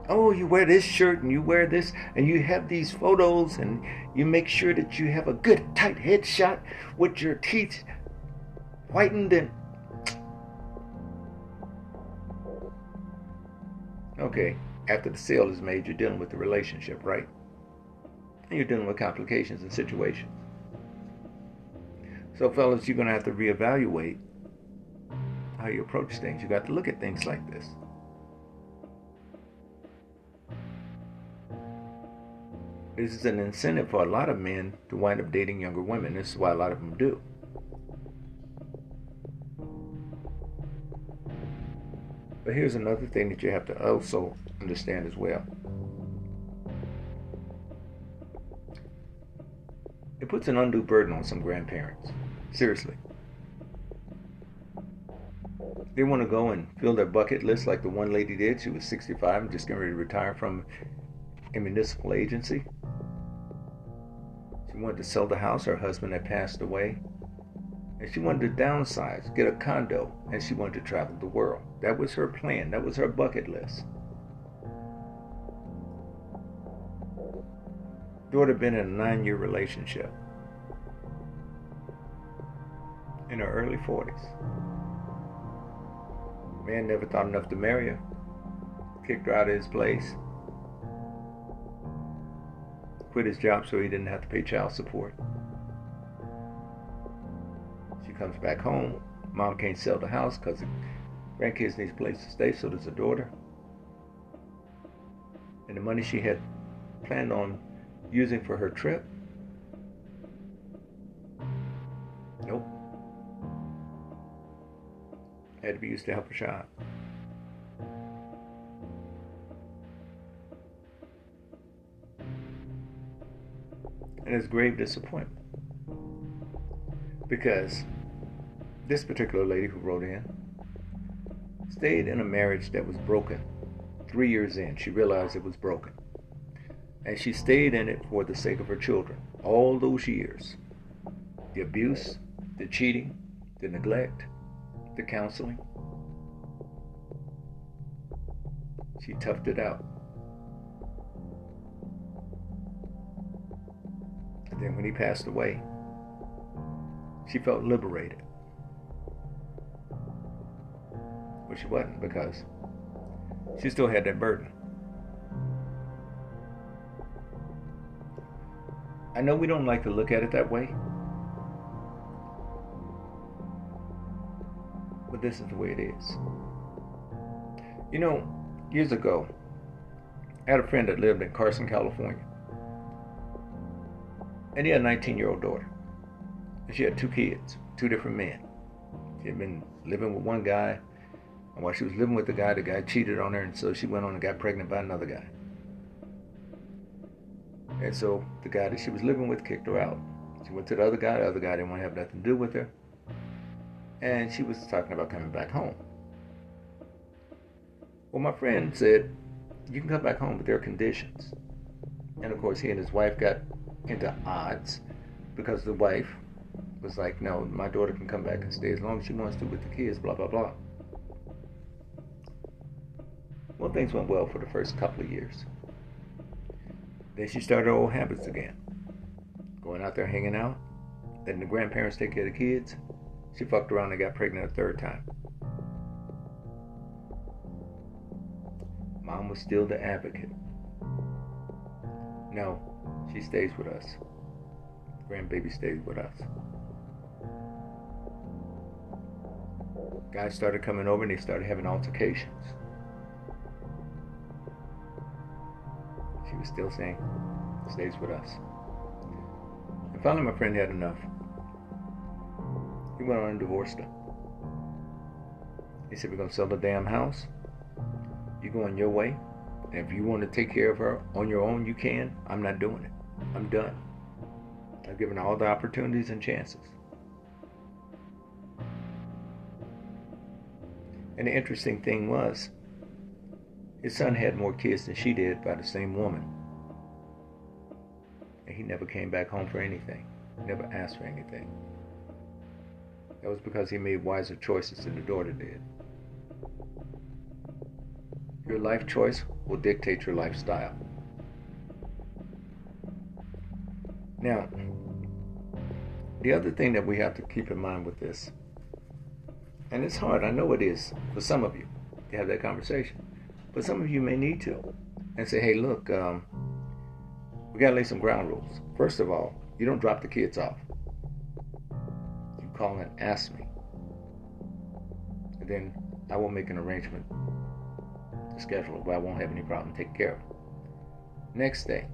[0.09, 3.85] oh, you wear this shirt and you wear this, and you have these photos, and
[4.15, 6.59] you make sure that you have a good tight headshot
[6.97, 7.83] with your teeth
[8.89, 9.51] whitened and.
[14.19, 14.57] Okay,
[14.89, 17.27] after the sale is made, you're dealing with the relationship, right?
[18.49, 20.38] And you're dealing with complications and situations.
[22.39, 24.17] So, fellas, you're going to have to reevaluate
[25.57, 26.41] how you approach things.
[26.41, 27.65] You got to look at things like this.
[32.95, 36.13] This is an incentive for a lot of men to wind up dating younger women.
[36.13, 37.21] This is why a lot of them do.
[42.45, 45.43] But here's another thing that you have to also understand as well.
[50.21, 52.13] It puts an undue burden on some grandparents.
[52.51, 52.95] Seriously.
[55.95, 58.61] They want to go and fill their bucket list like the one lady did.
[58.61, 60.65] She was 65 and just getting ready to retire from
[61.55, 62.63] a municipal agency
[64.71, 65.65] She wanted to sell the house.
[65.65, 66.97] Her husband had passed away.
[67.99, 71.63] And she wanted to downsize, get a condo, and she wanted to travel the world.
[71.81, 72.71] That was her plan.
[72.71, 73.83] That was her bucket list.
[78.31, 80.13] Daughter been in a nine year relationship.
[83.31, 84.21] In her early 40s.
[86.65, 87.99] Man never thought enough to marry her.
[89.05, 90.15] Kicked her out of his place
[93.11, 95.13] quit his job so he didn't have to pay child support.
[98.05, 99.01] She comes back home.
[99.33, 100.67] Mom can't sell the house because the
[101.39, 103.29] grandkids need a place to stay, so does the daughter.
[105.67, 106.39] And the money she had
[107.03, 107.59] planned on
[108.11, 109.05] using for her trip,
[112.45, 112.65] nope.
[115.61, 116.65] Had to be used to help child.
[124.29, 125.35] and it's grave disappointment.
[127.27, 127.83] Because
[128.87, 130.23] this particular lady who wrote in
[131.69, 133.41] stayed in a marriage that was broken.
[134.07, 135.93] Three years in, she realized it was broken.
[137.05, 139.19] And she stayed in it for the sake of her children.
[139.43, 140.57] All those years.
[141.55, 142.19] The abuse,
[142.57, 143.17] the cheating,
[143.61, 144.25] the neglect,
[144.99, 145.57] the counseling.
[149.01, 149.85] She toughed it out.
[154.61, 155.61] then when he passed away,
[157.31, 158.21] she felt liberated.
[161.47, 162.43] But she wasn't because
[163.61, 164.51] she still had that burden.
[169.15, 170.67] I know we don't like to look at it that way,
[175.19, 176.17] but this is the way it is.
[177.91, 178.23] You know,
[178.71, 179.27] years ago,
[180.47, 182.23] I had a friend that lived in Carson, California.
[184.55, 185.67] And he had a 19 year old daughter.
[186.67, 188.39] And she had two kids, two different men.
[189.21, 190.79] She had been living with one guy,
[191.55, 193.73] and while she was living with the guy, the guy cheated on her, and so
[193.73, 195.25] she went on and got pregnant by another guy.
[197.83, 199.97] And so the guy that she was living with kicked her out.
[200.45, 201.19] She went to the other guy.
[201.19, 202.69] The other guy didn't want to have nothing to do with her.
[204.01, 205.75] And she was talking about coming back home.
[208.11, 209.15] Well, my friend said,
[209.69, 211.33] You can come back home, but there are conditions.
[212.21, 213.37] And of course, he and his wife got
[213.87, 214.81] into odds
[215.35, 216.07] because the wife
[216.81, 219.35] was like, No, my daughter can come back and stay as long as she wants
[219.37, 220.51] to with the kids, blah, blah, blah.
[223.57, 225.45] Well, things went well for the first couple of years.
[227.17, 228.55] Then she started old habits again.
[229.61, 230.57] Going out there hanging out,
[231.25, 232.77] letting the grandparents take care of the kids.
[233.39, 235.01] She fucked around and got pregnant a third time.
[239.01, 240.29] Mom was still the advocate.
[242.33, 242.59] No,
[243.13, 243.85] she stays with us.
[245.09, 246.11] Grandbaby stays with us.
[250.11, 252.45] Guys started coming over and they started having altercations.
[256.29, 256.97] She was still saying,
[257.71, 258.31] stays with us.
[259.93, 260.97] And finally, my friend had enough.
[262.99, 263.87] He went on and divorced her.
[265.89, 267.25] He said, We're going to sell the damn house.
[268.43, 269.15] You go on your way.
[269.71, 272.15] And if you want to take care of her on your own, you can.
[272.27, 272.91] I'm not doing it.
[273.35, 273.75] I'm done.
[274.87, 276.61] I've given all the opportunities and chances.
[281.17, 282.49] And the interesting thing was,
[283.83, 286.23] his son had more kids than she did by the same woman.
[288.47, 290.05] And he never came back home for anything,
[290.45, 291.49] never asked for anything.
[293.21, 295.61] That was because he made wiser choices than the daughter did.
[298.47, 300.75] Your life choice will dictate your lifestyle.
[304.21, 304.49] Now,
[306.21, 308.31] the other thing that we have to keep in mind with this,
[309.71, 311.67] and it's hard, I know it is for some of you
[312.11, 313.05] to have that conversation,
[313.53, 314.73] but some of you may need to
[315.17, 316.25] and say, hey, look, um,
[317.53, 318.61] we got to lay some ground rules.
[318.77, 320.57] First of all, you don't drop the kids off.
[322.59, 323.45] Call and ask me.
[325.39, 325.73] And then
[326.11, 329.93] I will make an arrangement to schedule it where I won't have any problem taking
[329.93, 330.19] care of.
[331.33, 331.87] Next day,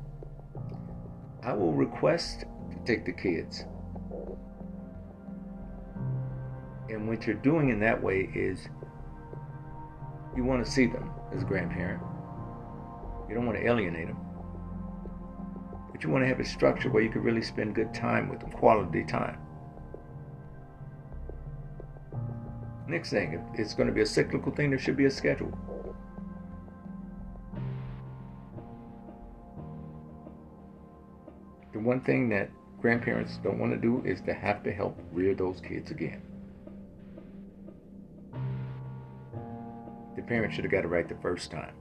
[1.44, 3.66] I will request to take the kids.
[6.90, 8.68] And what you're doing in that way is
[10.36, 12.02] you want to see them as a grandparent.
[13.30, 14.18] You don't want to alienate them.
[15.92, 18.40] But you want to have a structure where you can really spend good time with
[18.40, 19.45] them, quality time.
[22.88, 25.52] Next thing, it's going to be a cyclical thing, there should be a schedule.
[31.74, 35.34] The one thing that grandparents don't want to do is to have to help rear
[35.34, 36.22] those kids again.
[40.16, 41.74] The parents should have got it right the first time.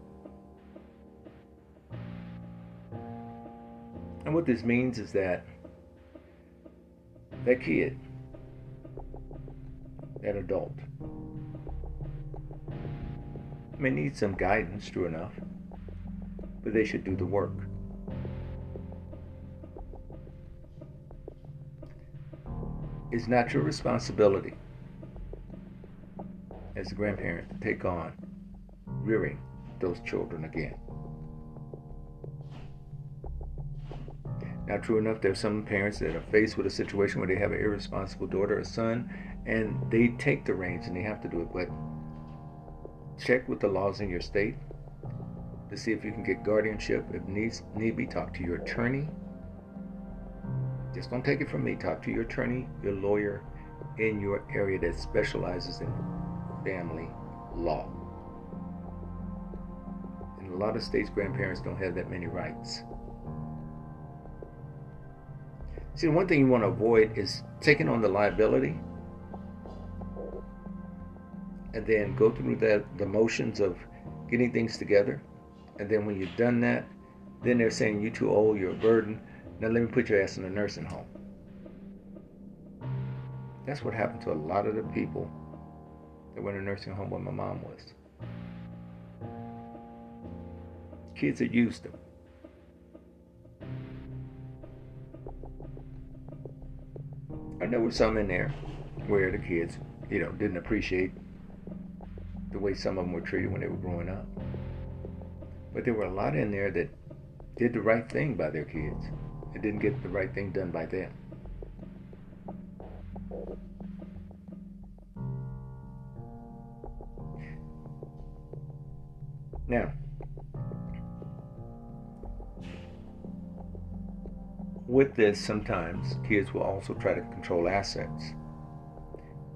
[4.24, 5.44] And what this means is that
[7.44, 7.98] that kid,
[10.22, 10.72] that adult,
[13.78, 15.32] may need some guidance, true enough,
[16.62, 17.52] but they should do the work.
[23.12, 24.54] It's not your responsibility
[26.76, 28.12] as a grandparent to take on
[28.86, 29.38] rearing
[29.80, 30.74] those children again.
[34.66, 37.52] Now, true enough, there's some parents that are faced with a situation where they have
[37.52, 39.12] an irresponsible daughter or son,
[39.46, 41.48] and they take the reins and they have to do it.
[41.52, 41.68] But
[43.22, 44.56] check with the laws in your state
[45.70, 47.04] to see if you can get guardianship.
[47.12, 49.08] If needs need be, talk to your attorney.
[50.94, 51.74] Just don't take it from me.
[51.74, 53.42] Talk to your attorney, your lawyer
[53.98, 55.92] in your area that specializes in
[56.64, 57.08] family
[57.56, 57.88] law.
[60.40, 62.82] In a lot of states, grandparents don't have that many rights.
[65.96, 68.78] See, one thing you want to avoid is taking on the liability
[71.74, 73.76] and then go through that the motions of
[74.30, 75.20] getting things together.
[75.78, 76.86] And then when you've done that,
[77.42, 79.20] then they're saying you're too old, you're a burden.
[79.60, 81.06] Now let me put your ass in a nursing home.
[83.66, 85.28] That's what happened to a lot of the people
[86.34, 87.80] that went to nursing home when my mom was.
[91.16, 91.94] Kids had used them.
[97.60, 98.54] And there was some in there
[99.06, 99.78] where the kids,
[100.10, 101.12] you know, didn't appreciate
[102.54, 104.26] the way some of them were treated when they were growing up.
[105.74, 106.88] But there were a lot in there that
[107.56, 109.06] did the right thing by their kids
[109.52, 111.12] and didn't get the right thing done by them.
[119.66, 119.92] Now,
[124.86, 128.32] with this, sometimes kids will also try to control assets,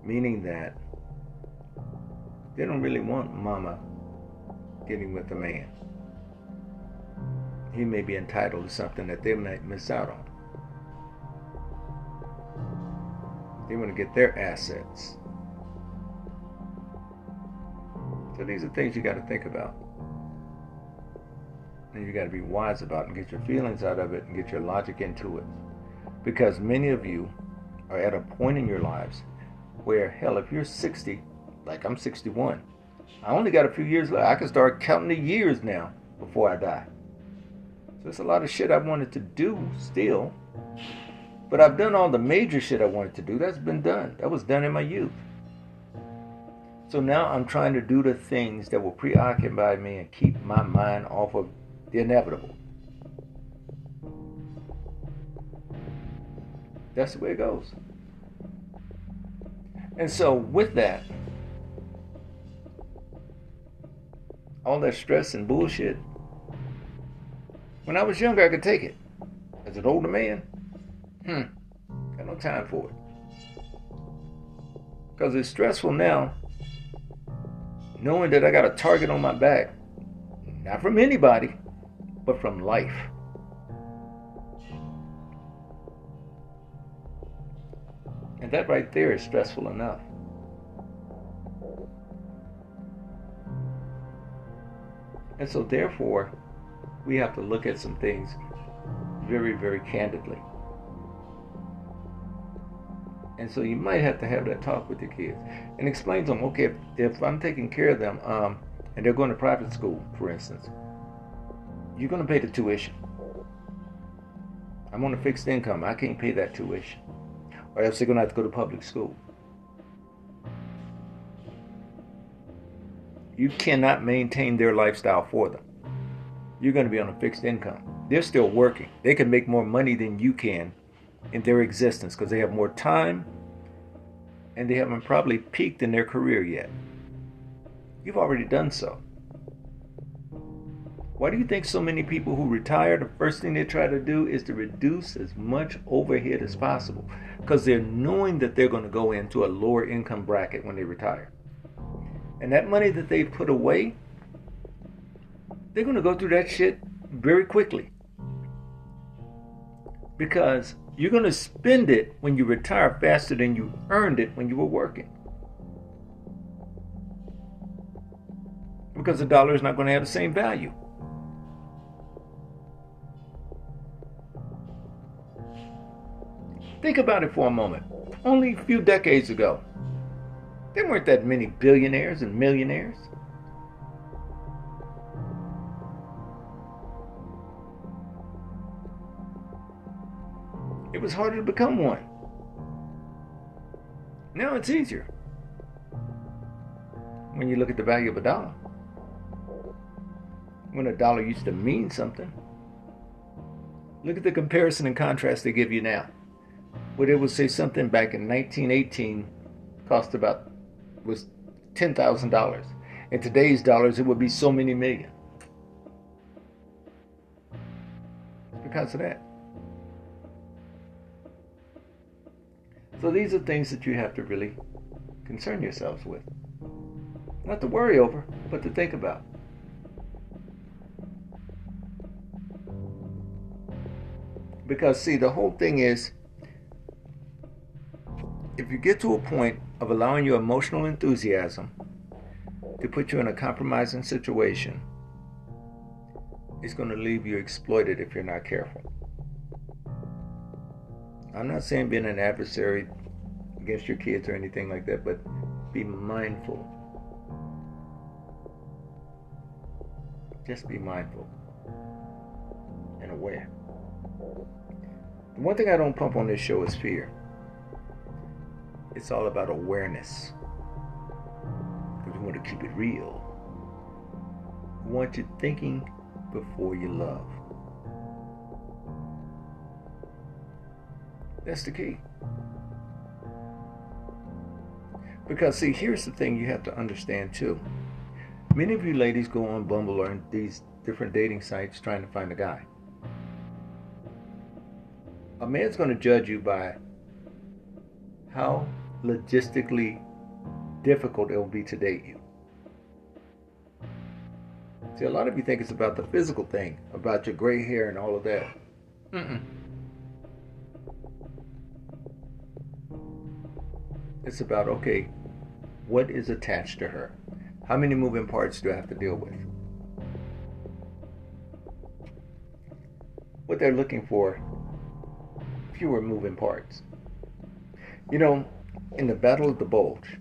[0.02, 0.76] meaning that
[2.58, 3.78] they don't really want mama
[4.88, 5.68] getting with a man.
[7.72, 10.24] He may be entitled to something that they might miss out on.
[13.68, 15.18] They want to get their assets.
[18.36, 19.76] So these are things you got to think about.
[21.94, 24.24] And you got to be wise about it and get your feelings out of it
[24.24, 25.44] and get your logic into it.
[26.24, 27.30] Because many of you
[27.88, 29.22] are at a point in your lives
[29.84, 31.22] where, hell, if you're 60,
[31.68, 32.62] like I'm 61,
[33.22, 34.26] I only got a few years left.
[34.26, 36.86] I can start counting the years now before I die.
[38.02, 40.32] So it's a lot of shit I wanted to do still.
[41.50, 43.38] But I've done all the major shit I wanted to do.
[43.38, 44.16] That's been done.
[44.18, 45.12] That was done in my youth.
[46.88, 50.62] So now I'm trying to do the things that will preoccupy me and keep my
[50.62, 51.48] mind off of
[51.90, 52.56] the inevitable.
[56.94, 57.72] That's the way it goes.
[59.98, 61.02] And so, with that,
[64.68, 65.96] all that stress and bullshit,
[67.86, 68.96] when I was younger, I could take it.
[69.64, 70.42] As an older man,
[71.24, 71.42] hmm,
[72.18, 72.94] got no time for it.
[75.16, 76.34] Because it's stressful now,
[77.98, 79.72] knowing that I got a target on my back,
[80.64, 81.54] not from anybody,
[82.26, 82.94] but from life.
[88.42, 90.00] And that right there is stressful enough.
[95.38, 96.32] And so, therefore,
[97.06, 98.30] we have to look at some things
[99.26, 100.38] very, very candidly.
[103.38, 105.38] And so, you might have to have that talk with your kids
[105.78, 108.58] and explain to them okay, if, if I'm taking care of them um,
[108.96, 110.68] and they're going to private school, for instance,
[111.96, 112.94] you're going to pay the tuition.
[114.92, 115.84] I'm on a fixed income.
[115.84, 117.00] I can't pay that tuition.
[117.76, 119.14] Or else they're going to have to go to public school.
[123.38, 125.62] You cannot maintain their lifestyle for them.
[126.60, 127.84] You're going to be on a fixed income.
[128.10, 128.88] They're still working.
[129.04, 130.72] They can make more money than you can
[131.32, 133.24] in their existence because they have more time
[134.56, 136.68] and they haven't probably peaked in their career yet.
[138.04, 139.00] You've already done so.
[141.14, 144.00] Why do you think so many people who retire, the first thing they try to
[144.00, 147.08] do is to reduce as much overhead as possible?
[147.40, 150.82] Because they're knowing that they're going to go into a lower income bracket when they
[150.82, 151.30] retire.
[152.40, 153.94] And that money that they put away,
[155.74, 156.78] they're going to go through that shit
[157.10, 157.90] very quickly.
[160.16, 164.48] Because you're going to spend it when you retire faster than you earned it when
[164.48, 165.08] you were working.
[168.96, 170.72] Because the dollar is not going to have the same value.
[176.82, 177.84] Think about it for a moment.
[178.24, 179.62] Only a few decades ago,
[180.74, 182.96] there weren't that many billionaires and millionaires.
[190.92, 192.04] It was harder to become one.
[194.34, 195.06] Now it's easier.
[197.34, 198.52] When you look at the value of a dollar.
[200.72, 202.32] When a dollar used to mean something.
[204.04, 206.08] Look at the comparison and contrast they give you now
[206.98, 209.24] where they would say something back in 1918
[209.88, 210.47] cost about
[211.08, 211.26] was
[211.74, 212.66] ten thousand dollars.
[213.10, 215.10] In today's dollars, it would be so many million.
[218.62, 219.22] Because of that.
[223.00, 224.54] So these are things that you have to really
[225.24, 226.22] concern yourselves with.
[227.44, 229.22] Not to worry over, but to think about.
[234.66, 236.10] Because, see, the whole thing is
[238.58, 241.70] if you get to a point of allowing your emotional enthusiasm
[242.80, 244.80] to put you in a compromising situation,
[246.60, 248.92] it's going to leave you exploited if you're not careful.
[251.36, 252.88] I'm not saying being an adversary
[253.60, 255.20] against your kids or anything like that, but
[255.72, 256.66] be mindful.
[260.44, 261.28] Just be mindful
[263.00, 263.48] and aware.
[265.36, 267.12] The one thing I don't pump on this show is fear.
[268.94, 270.32] It's all about awareness.
[272.06, 273.22] We want to keep it real.
[274.84, 275.88] We want you thinking
[276.32, 277.26] before you love.
[281.44, 281.98] That's the key.
[285.28, 287.60] Because, see, here's the thing you have to understand too.
[288.54, 292.32] Many of you ladies go on Bumble or these different dating sites trying to find
[292.32, 292.62] a guy.
[295.40, 296.76] A man's going to judge you by
[298.34, 298.66] how
[299.04, 300.02] logistically
[300.82, 302.20] difficult it will be to date you.
[304.98, 307.88] See, a lot of you think it's about the physical thing, about your gray hair
[307.88, 308.46] and all of that.
[309.12, 309.40] Mm-mm.
[314.24, 315.08] It's about, okay,
[315.86, 317.12] what is attached to her?
[317.66, 319.32] How many moving parts do I have to deal with?
[323.46, 324.40] What they're looking for,
[325.78, 326.82] fewer moving parts.
[328.10, 328.44] You know,
[328.96, 330.18] in the Battle of the Bulge,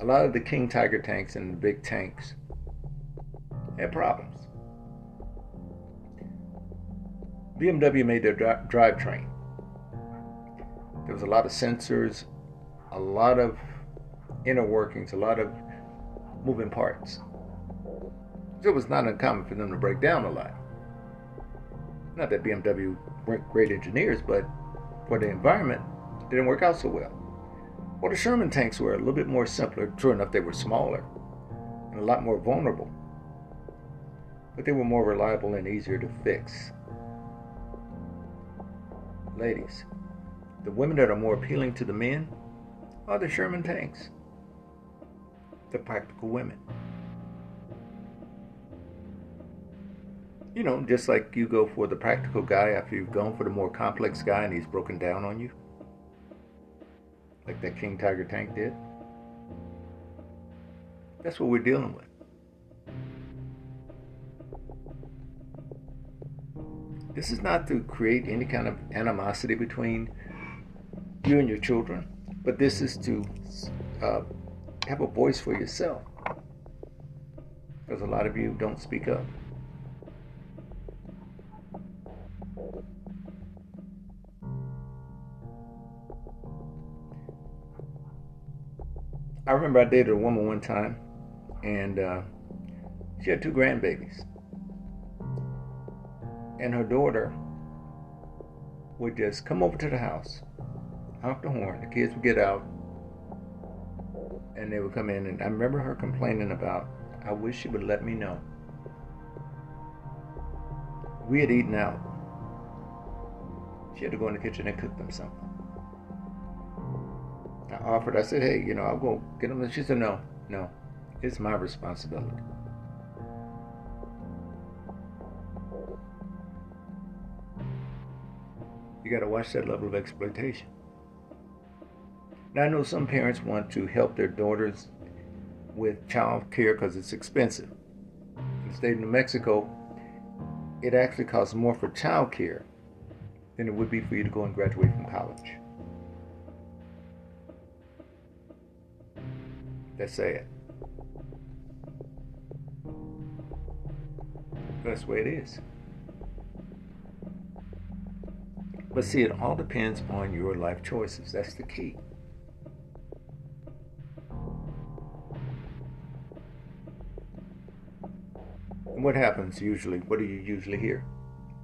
[0.00, 2.34] a lot of the King Tiger tanks and the big tanks
[3.78, 4.48] had problems.
[7.58, 9.28] BMW made their dri- drivetrain.
[11.06, 12.24] There was a lot of sensors,
[12.90, 13.56] a lot of
[14.44, 15.50] inner workings, a lot of
[16.44, 17.20] moving parts.
[18.64, 20.54] It was not uncommon for them to break down a lot.
[22.16, 22.96] Not that BMW
[23.26, 24.44] weren't great engineers, but
[25.08, 25.82] for the environment,
[26.34, 27.12] didn't work out so well.
[28.00, 29.86] Well, the Sherman tanks were a little bit more simpler.
[29.96, 31.04] True enough, they were smaller
[31.90, 32.90] and a lot more vulnerable,
[34.56, 36.72] but they were more reliable and easier to fix.
[39.38, 39.84] Ladies,
[40.64, 42.28] the women that are more appealing to the men
[43.08, 44.10] are the Sherman tanks,
[45.70, 46.58] the practical women.
[50.54, 53.50] You know, just like you go for the practical guy after you've gone for the
[53.50, 55.50] more complex guy and he's broken down on you
[57.46, 58.72] like that King Tiger tank did.
[61.22, 62.04] That's what we're dealing with.
[67.14, 70.10] This is not to create any kind of animosity between
[71.24, 72.08] you and your children,
[72.42, 73.24] but this is to
[74.02, 74.20] uh,
[74.88, 76.02] have a voice for yourself.
[77.86, 79.24] Because a lot of you don't speak up.
[89.46, 90.96] I remember I dated a woman one time,
[91.62, 92.22] and uh,
[93.22, 94.24] she had two grandbabies.
[96.58, 97.30] And her daughter
[98.98, 100.40] would just come over to the house,
[101.20, 101.80] honk the horn.
[101.82, 102.64] The kids would get out,
[104.56, 105.26] and they would come in.
[105.26, 106.88] And I remember her complaining about,
[107.22, 108.40] I wish she would let me know.
[111.28, 112.00] We had eaten out.
[113.94, 115.53] She had to go in the kitchen and cook them something.
[117.80, 119.62] I offered, I said, hey, you know, I'll go get them.
[119.62, 120.70] And She said, no, no,
[121.22, 122.36] it's my responsibility.
[129.04, 130.66] You got to watch that level of exploitation.
[132.54, 134.88] Now, I know some parents want to help their daughters
[135.74, 137.68] with child care because it's expensive.
[138.36, 139.68] In the state of New Mexico,
[140.82, 142.64] it actually costs more for child care
[143.56, 145.63] than it would be for you to go and graduate from college.
[150.06, 150.46] Say it.
[154.84, 155.60] That's the way it is.
[158.92, 161.32] But see, it all depends on your life choices.
[161.32, 161.96] That's the key.
[168.86, 169.98] And what happens usually?
[169.98, 171.04] What do you usually hear?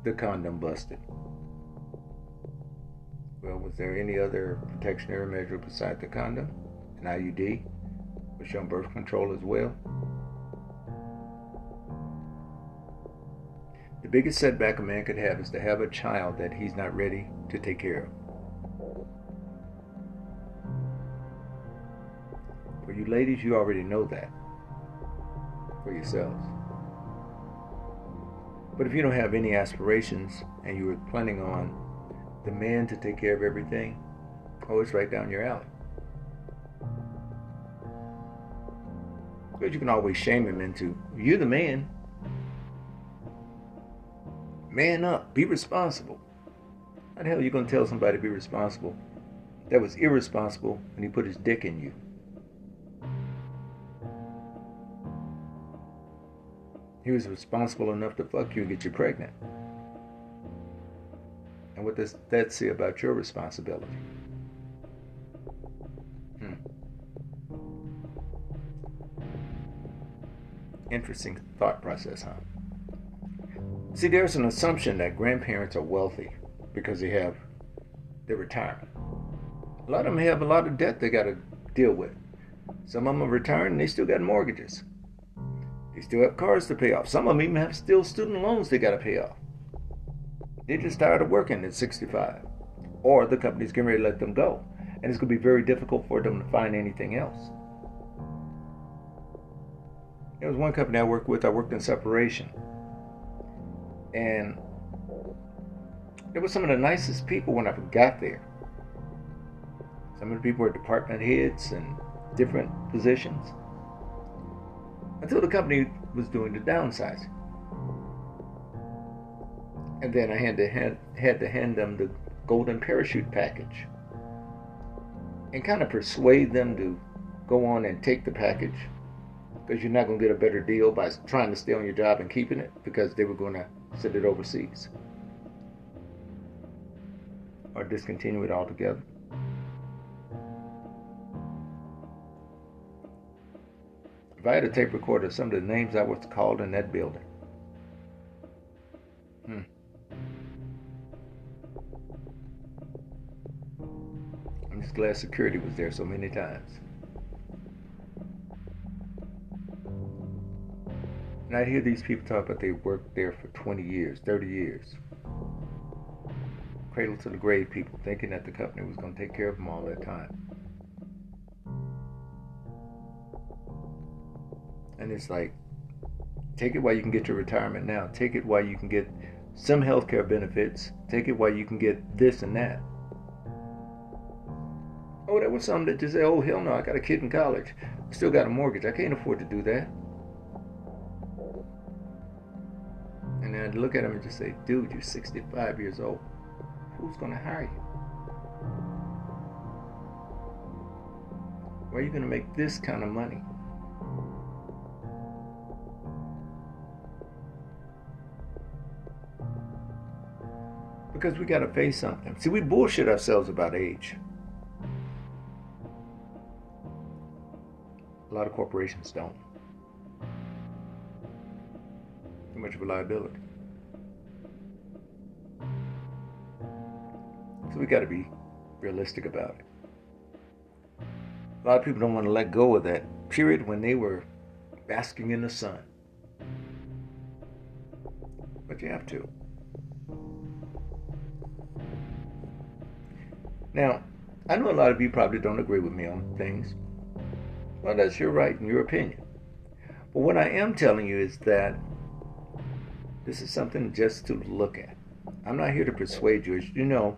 [0.03, 0.99] The condom busted.
[3.43, 6.49] Well, was there any other protectionary measure besides the condom?
[7.01, 7.63] An IUD?
[8.41, 9.77] Was on birth control as well?
[14.03, 16.97] The biggest setback a man could have is to have a child that he's not
[16.97, 18.09] ready to take care of.
[22.87, 24.31] For you ladies, you already know that
[25.85, 26.47] for yourselves.
[28.79, 31.71] But if you don't have any aspirations and you were planning on
[32.47, 34.03] the man to take care of everything,
[34.71, 35.67] oh, it's right down your alley.
[39.61, 41.87] Because you can always shame him into, you're the man.
[44.71, 45.35] Man up.
[45.35, 46.19] Be responsible.
[47.15, 48.97] How the hell are you going to tell somebody to be responsible?
[49.69, 51.93] That was irresponsible when he put his dick in you.
[57.05, 59.33] He was responsible enough to fuck you and get you pregnant.
[61.77, 63.87] And what does that say about your responsibility?
[70.91, 72.33] Interesting thought process, huh?
[73.95, 76.31] See, there's an assumption that grandparents are wealthy
[76.73, 77.37] because they have
[78.27, 78.89] their retirement.
[79.87, 81.37] A lot of them have a lot of debt they got to
[81.75, 82.13] deal with.
[82.87, 84.85] Some of them are retired and they still got mortgages.
[85.95, 87.09] They still have cars to pay off.
[87.09, 89.37] Some of them even have still student loans they got to pay off.
[90.67, 92.47] They just tired of working at 65.
[93.03, 94.65] Or the company's getting ready to let them go.
[95.03, 97.51] And it's going to be very difficult for them to find anything else.
[100.41, 102.51] There was one company I worked with, I worked in separation.
[104.15, 104.59] And
[106.35, 108.41] it was some of the nicest people when I got there.
[110.19, 111.97] Some of the people were department heads and
[112.37, 113.49] different positions.
[115.21, 117.31] Until the company was doing the downsizing.
[120.03, 122.11] And then I had to hand, had to hand them the
[122.47, 123.87] golden parachute package
[125.53, 126.99] and kind of persuade them to
[127.47, 128.89] go on and take the package
[129.71, 131.93] because you're not going to get a better deal by trying to stay on your
[131.93, 133.65] job and keeping it because they were going to
[133.97, 134.89] send it overseas
[137.77, 139.01] or discontinue it altogether.
[144.37, 146.73] If I had a tape recorder of some of the names I was called in
[146.73, 147.23] that building,
[149.47, 149.61] hmm.
[154.73, 156.81] I'm just glad security was there so many times.
[161.51, 164.95] And I hear these people talk about they worked there for 20 years, 30 years.
[166.93, 169.57] Cradle to the grave people thinking that the company was going to take care of
[169.57, 170.31] them all that time.
[175.01, 175.53] And it's like,
[176.57, 178.07] take it while you can get your retirement now.
[178.13, 179.11] Take it while you can get
[179.57, 180.93] some health care benefits.
[181.11, 182.81] Take it while you can get this and that.
[185.29, 187.29] Oh, that was something that just say, oh, hell no, I got a kid in
[187.29, 187.75] college.
[187.83, 188.85] I still got a mortgage.
[188.85, 189.89] I can't afford to do that.
[193.43, 196.19] And I'd look at him and just say, dude, you're 65 years old.
[196.99, 197.81] Who's going to hire you?
[201.91, 203.43] Where are you going to make this kind of money?
[211.13, 212.39] Because we got to face something.
[212.39, 214.17] See, we bullshit ourselves about age.
[218.31, 219.35] A lot of corporations don't.
[222.61, 223.41] Too much of a liability.
[227.73, 228.29] So we got to be
[228.81, 229.65] realistic about it.
[231.65, 234.25] A lot of people don't want to let go of that period when they were
[234.87, 235.79] basking in the sun.
[238.69, 239.27] But you have to.
[243.73, 244.03] Now,
[244.51, 246.75] I know a lot of you probably don't agree with me on things.
[247.83, 249.23] Well, that's your right and your opinion.
[250.13, 251.79] But what I am telling you is that
[253.25, 254.97] this is something just to look at.
[255.47, 256.57] I'm not here to persuade you.
[256.57, 257.17] As you know,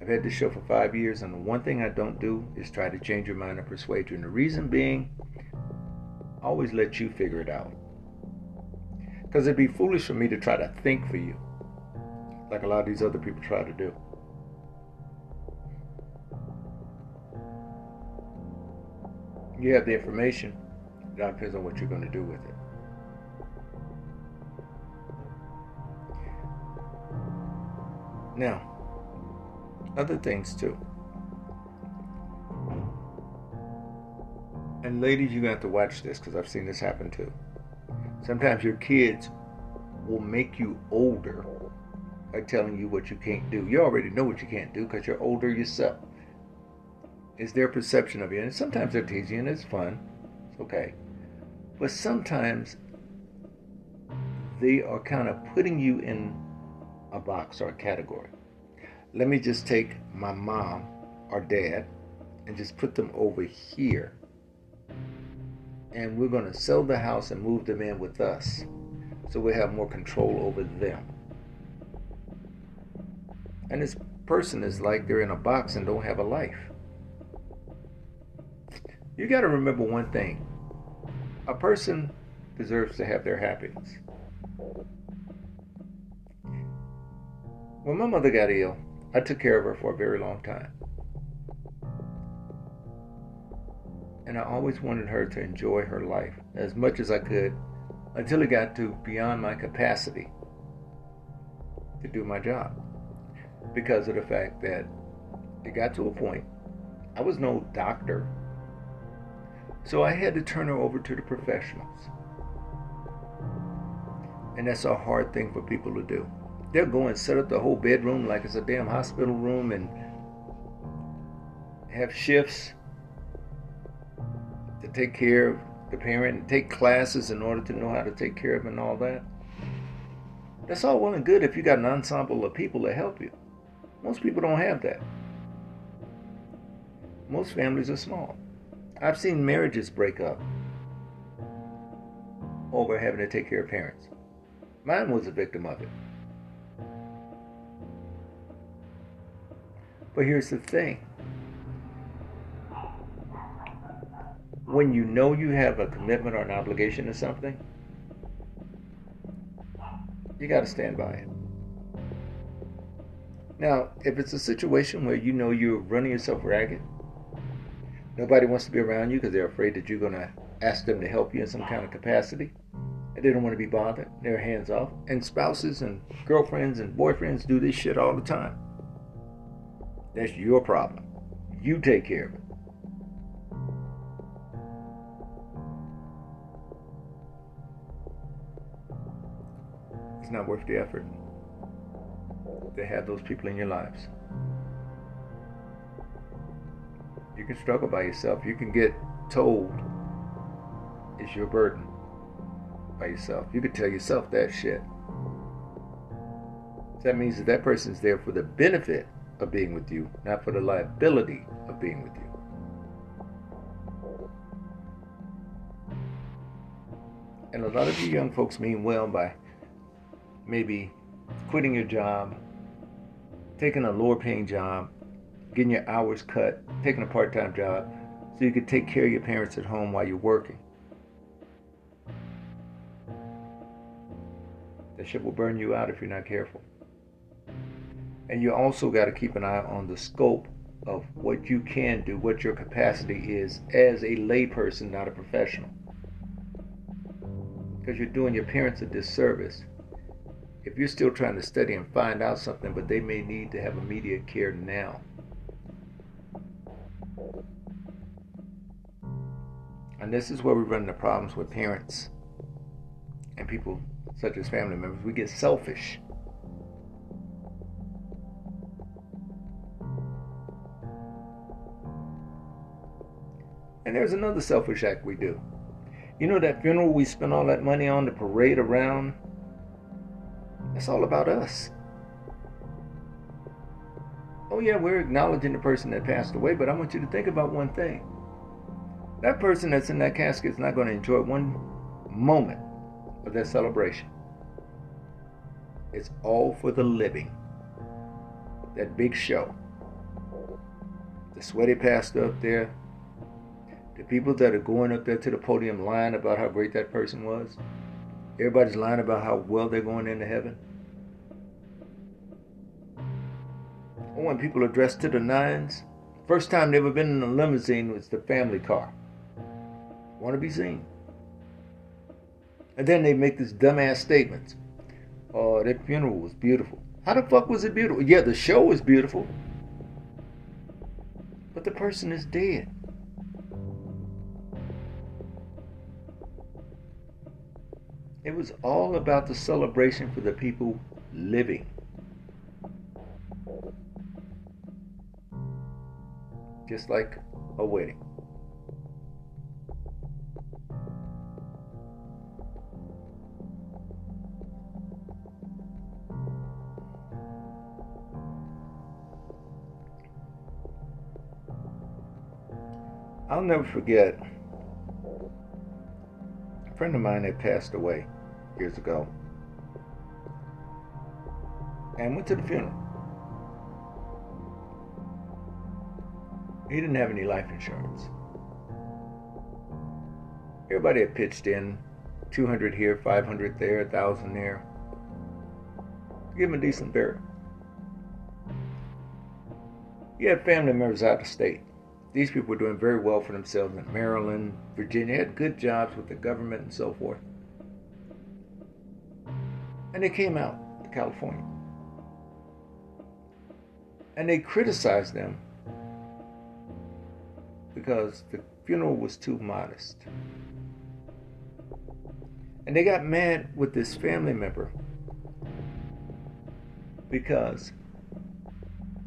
[0.00, 2.70] I've had this show for five years, and the one thing I don't do is
[2.70, 4.16] try to change your mind or persuade you.
[4.16, 5.10] And the reason being,
[6.42, 7.72] I always let you figure it out.
[9.22, 11.36] Because it'd be foolish for me to try to think for you,
[12.50, 13.94] like a lot of these other people try to do.
[19.60, 20.56] You have the information.
[21.16, 22.49] It all depends on what you're going to do with it.
[28.36, 28.62] Now,
[29.96, 30.76] other things too.
[34.82, 37.30] And ladies, you're going to have to watch this because I've seen this happen too.
[38.24, 39.28] Sometimes your kids
[40.06, 41.44] will make you older
[42.32, 43.66] by telling you what you can't do.
[43.68, 45.98] You already know what you can't do because you're older yourself.
[47.36, 48.40] It's their perception of you.
[48.40, 49.98] And sometimes they're teasing and it's fun.
[50.52, 50.94] It's okay.
[51.78, 52.76] But sometimes
[54.60, 56.34] they are kind of putting you in
[57.12, 58.30] a box or a category
[59.14, 60.86] let me just take my mom
[61.30, 61.86] or dad
[62.46, 64.12] and just put them over here.
[65.92, 68.64] And we're going to sell the house and move them in with us.
[69.30, 71.06] So we have more control over them.
[73.70, 73.96] And this
[74.26, 76.58] person is like they're in a box and don't have a life.
[79.16, 80.46] You got to remember one thing
[81.48, 82.10] a person
[82.56, 83.90] deserves to have their happiness.
[87.82, 88.76] When my mother got ill,
[89.14, 90.72] I took care of her for a very long time.
[94.26, 97.54] And I always wanted her to enjoy her life as much as I could
[98.16, 100.28] until it got to beyond my capacity
[102.02, 102.78] to do my job.
[103.74, 104.84] Because of the fact that
[105.64, 106.44] it got to a point,
[107.16, 108.28] I was no doctor.
[109.84, 112.10] So I had to turn her over to the professionals.
[114.58, 116.30] And that's a hard thing for people to do.
[116.72, 119.88] They'll go and set up the whole bedroom like it's a damn hospital room and
[121.90, 122.74] have shifts
[124.82, 125.58] to take care of
[125.90, 128.78] the parent and take classes in order to know how to take care of and
[128.78, 129.22] all that.
[130.68, 133.32] That's all well and good if you got an ensemble of people that help you.
[134.04, 135.00] Most people don't have that.
[137.28, 138.36] Most families are small.
[139.02, 140.40] I've seen marriages break up
[142.72, 144.06] over having to take care of parents.
[144.84, 145.88] Mine was a victim of it.
[150.14, 150.98] But here's the thing
[154.64, 157.58] when you know you have a commitment or an obligation to something,
[160.38, 161.28] you got to stand by it.
[163.58, 166.80] Now, if it's a situation where you know you're running yourself ragged,
[168.16, 170.30] nobody wants to be around you because they're afraid that you're going to
[170.62, 172.52] ask them to help you in some kind of capacity,
[173.16, 174.90] and they don't want to be bothered, they're hands off.
[175.08, 178.58] And spouses and girlfriends and boyfriends do this shit all the time.
[180.14, 181.04] That's your problem.
[181.62, 182.40] You take care of it.
[190.22, 191.06] It's not worth the effort
[192.76, 194.08] to have those people in your lives.
[197.36, 198.44] You can struggle by yourself.
[198.44, 198.92] You can get
[199.30, 199.72] told
[201.18, 201.86] it's your burden
[202.98, 203.46] by yourself.
[203.52, 204.82] You could tell yourself that shit.
[207.02, 209.06] that means that that person is there for the benefit
[209.42, 212.20] of being with you, not for the liability of being with you.
[217.52, 219.32] And a lot of you young folks mean well by
[220.46, 220.90] maybe
[221.48, 222.36] quitting your job,
[223.58, 224.90] taking a lower paying job,
[225.54, 227.92] getting your hours cut, taking a part time job
[228.38, 230.58] so you could take care of your parents at home while you're working.
[234.96, 236.62] That shit will burn you out if you're not careful.
[238.30, 240.46] And you also got to keep an eye on the scope
[240.86, 245.68] of what you can do, what your capacity is as a layperson, not a professional.
[247.80, 249.64] Because you're doing your parents a disservice
[250.64, 253.60] if you're still trying to study and find out something, but they may need to
[253.60, 255.00] have immediate care now.
[260.00, 262.10] And this is where we run into problems with parents
[263.36, 263.80] and people
[264.18, 265.04] such as family members.
[265.04, 265.98] We get selfish.
[273.90, 275.40] And there's another selfish act we do.
[276.20, 279.14] You know that funeral we spent all that money on to parade around?
[280.76, 281.70] It's all about us.
[284.48, 287.26] Oh, yeah, we're acknowledging the person that passed away, but I want you to think
[287.26, 288.06] about one thing.
[289.22, 291.58] That person that's in that casket is not going to enjoy one
[292.08, 292.60] moment
[293.26, 294.08] of that celebration.
[295.92, 297.34] It's all for the living.
[298.76, 299.52] That big show.
[301.34, 302.72] The sweaty pastor up there,
[304.00, 306.90] the people that are going up there to the podium lying about how great that
[306.90, 307.58] person was,
[308.38, 310.56] everybody's lying about how well they're going into heaven.
[314.16, 315.82] Or when people are dressed to the nines,
[316.26, 318.90] first time they ever been in a limousine was the family car.
[320.18, 320.82] Want to be seen.
[322.78, 324.56] And then they make this dumbass statements.
[325.34, 326.82] Oh, that funeral was beautiful.
[327.04, 328.02] How the fuck was it beautiful?
[328.02, 329.26] Yeah, the show was beautiful.
[331.52, 332.70] But the person is dead.
[338.22, 340.78] It was all about the celebration for the people
[341.14, 341.64] living.
[346.68, 347.18] Just like
[347.58, 347.98] a wedding.
[363.30, 364.18] I'll never forget
[366.80, 368.06] friend of mine had passed away
[368.58, 369.06] years ago
[371.98, 372.72] and went to the funeral.
[376.70, 378.08] He didn't have any life insurance.
[380.70, 381.76] Everybody had pitched in
[382.30, 384.64] 200 here, 500 there, 1,000 there.
[386.34, 387.20] Give him a decent burial.
[390.18, 391.60] He had family members out of state.
[392.12, 396.08] These people were doing very well for themselves in Maryland, Virginia, had good jobs with
[396.08, 397.20] the government and so forth.
[399.94, 401.44] And they came out to California.
[404.16, 405.38] And they criticized them
[407.74, 409.96] because the funeral was too modest.
[412.66, 414.72] And they got mad with this family member
[417.08, 417.72] because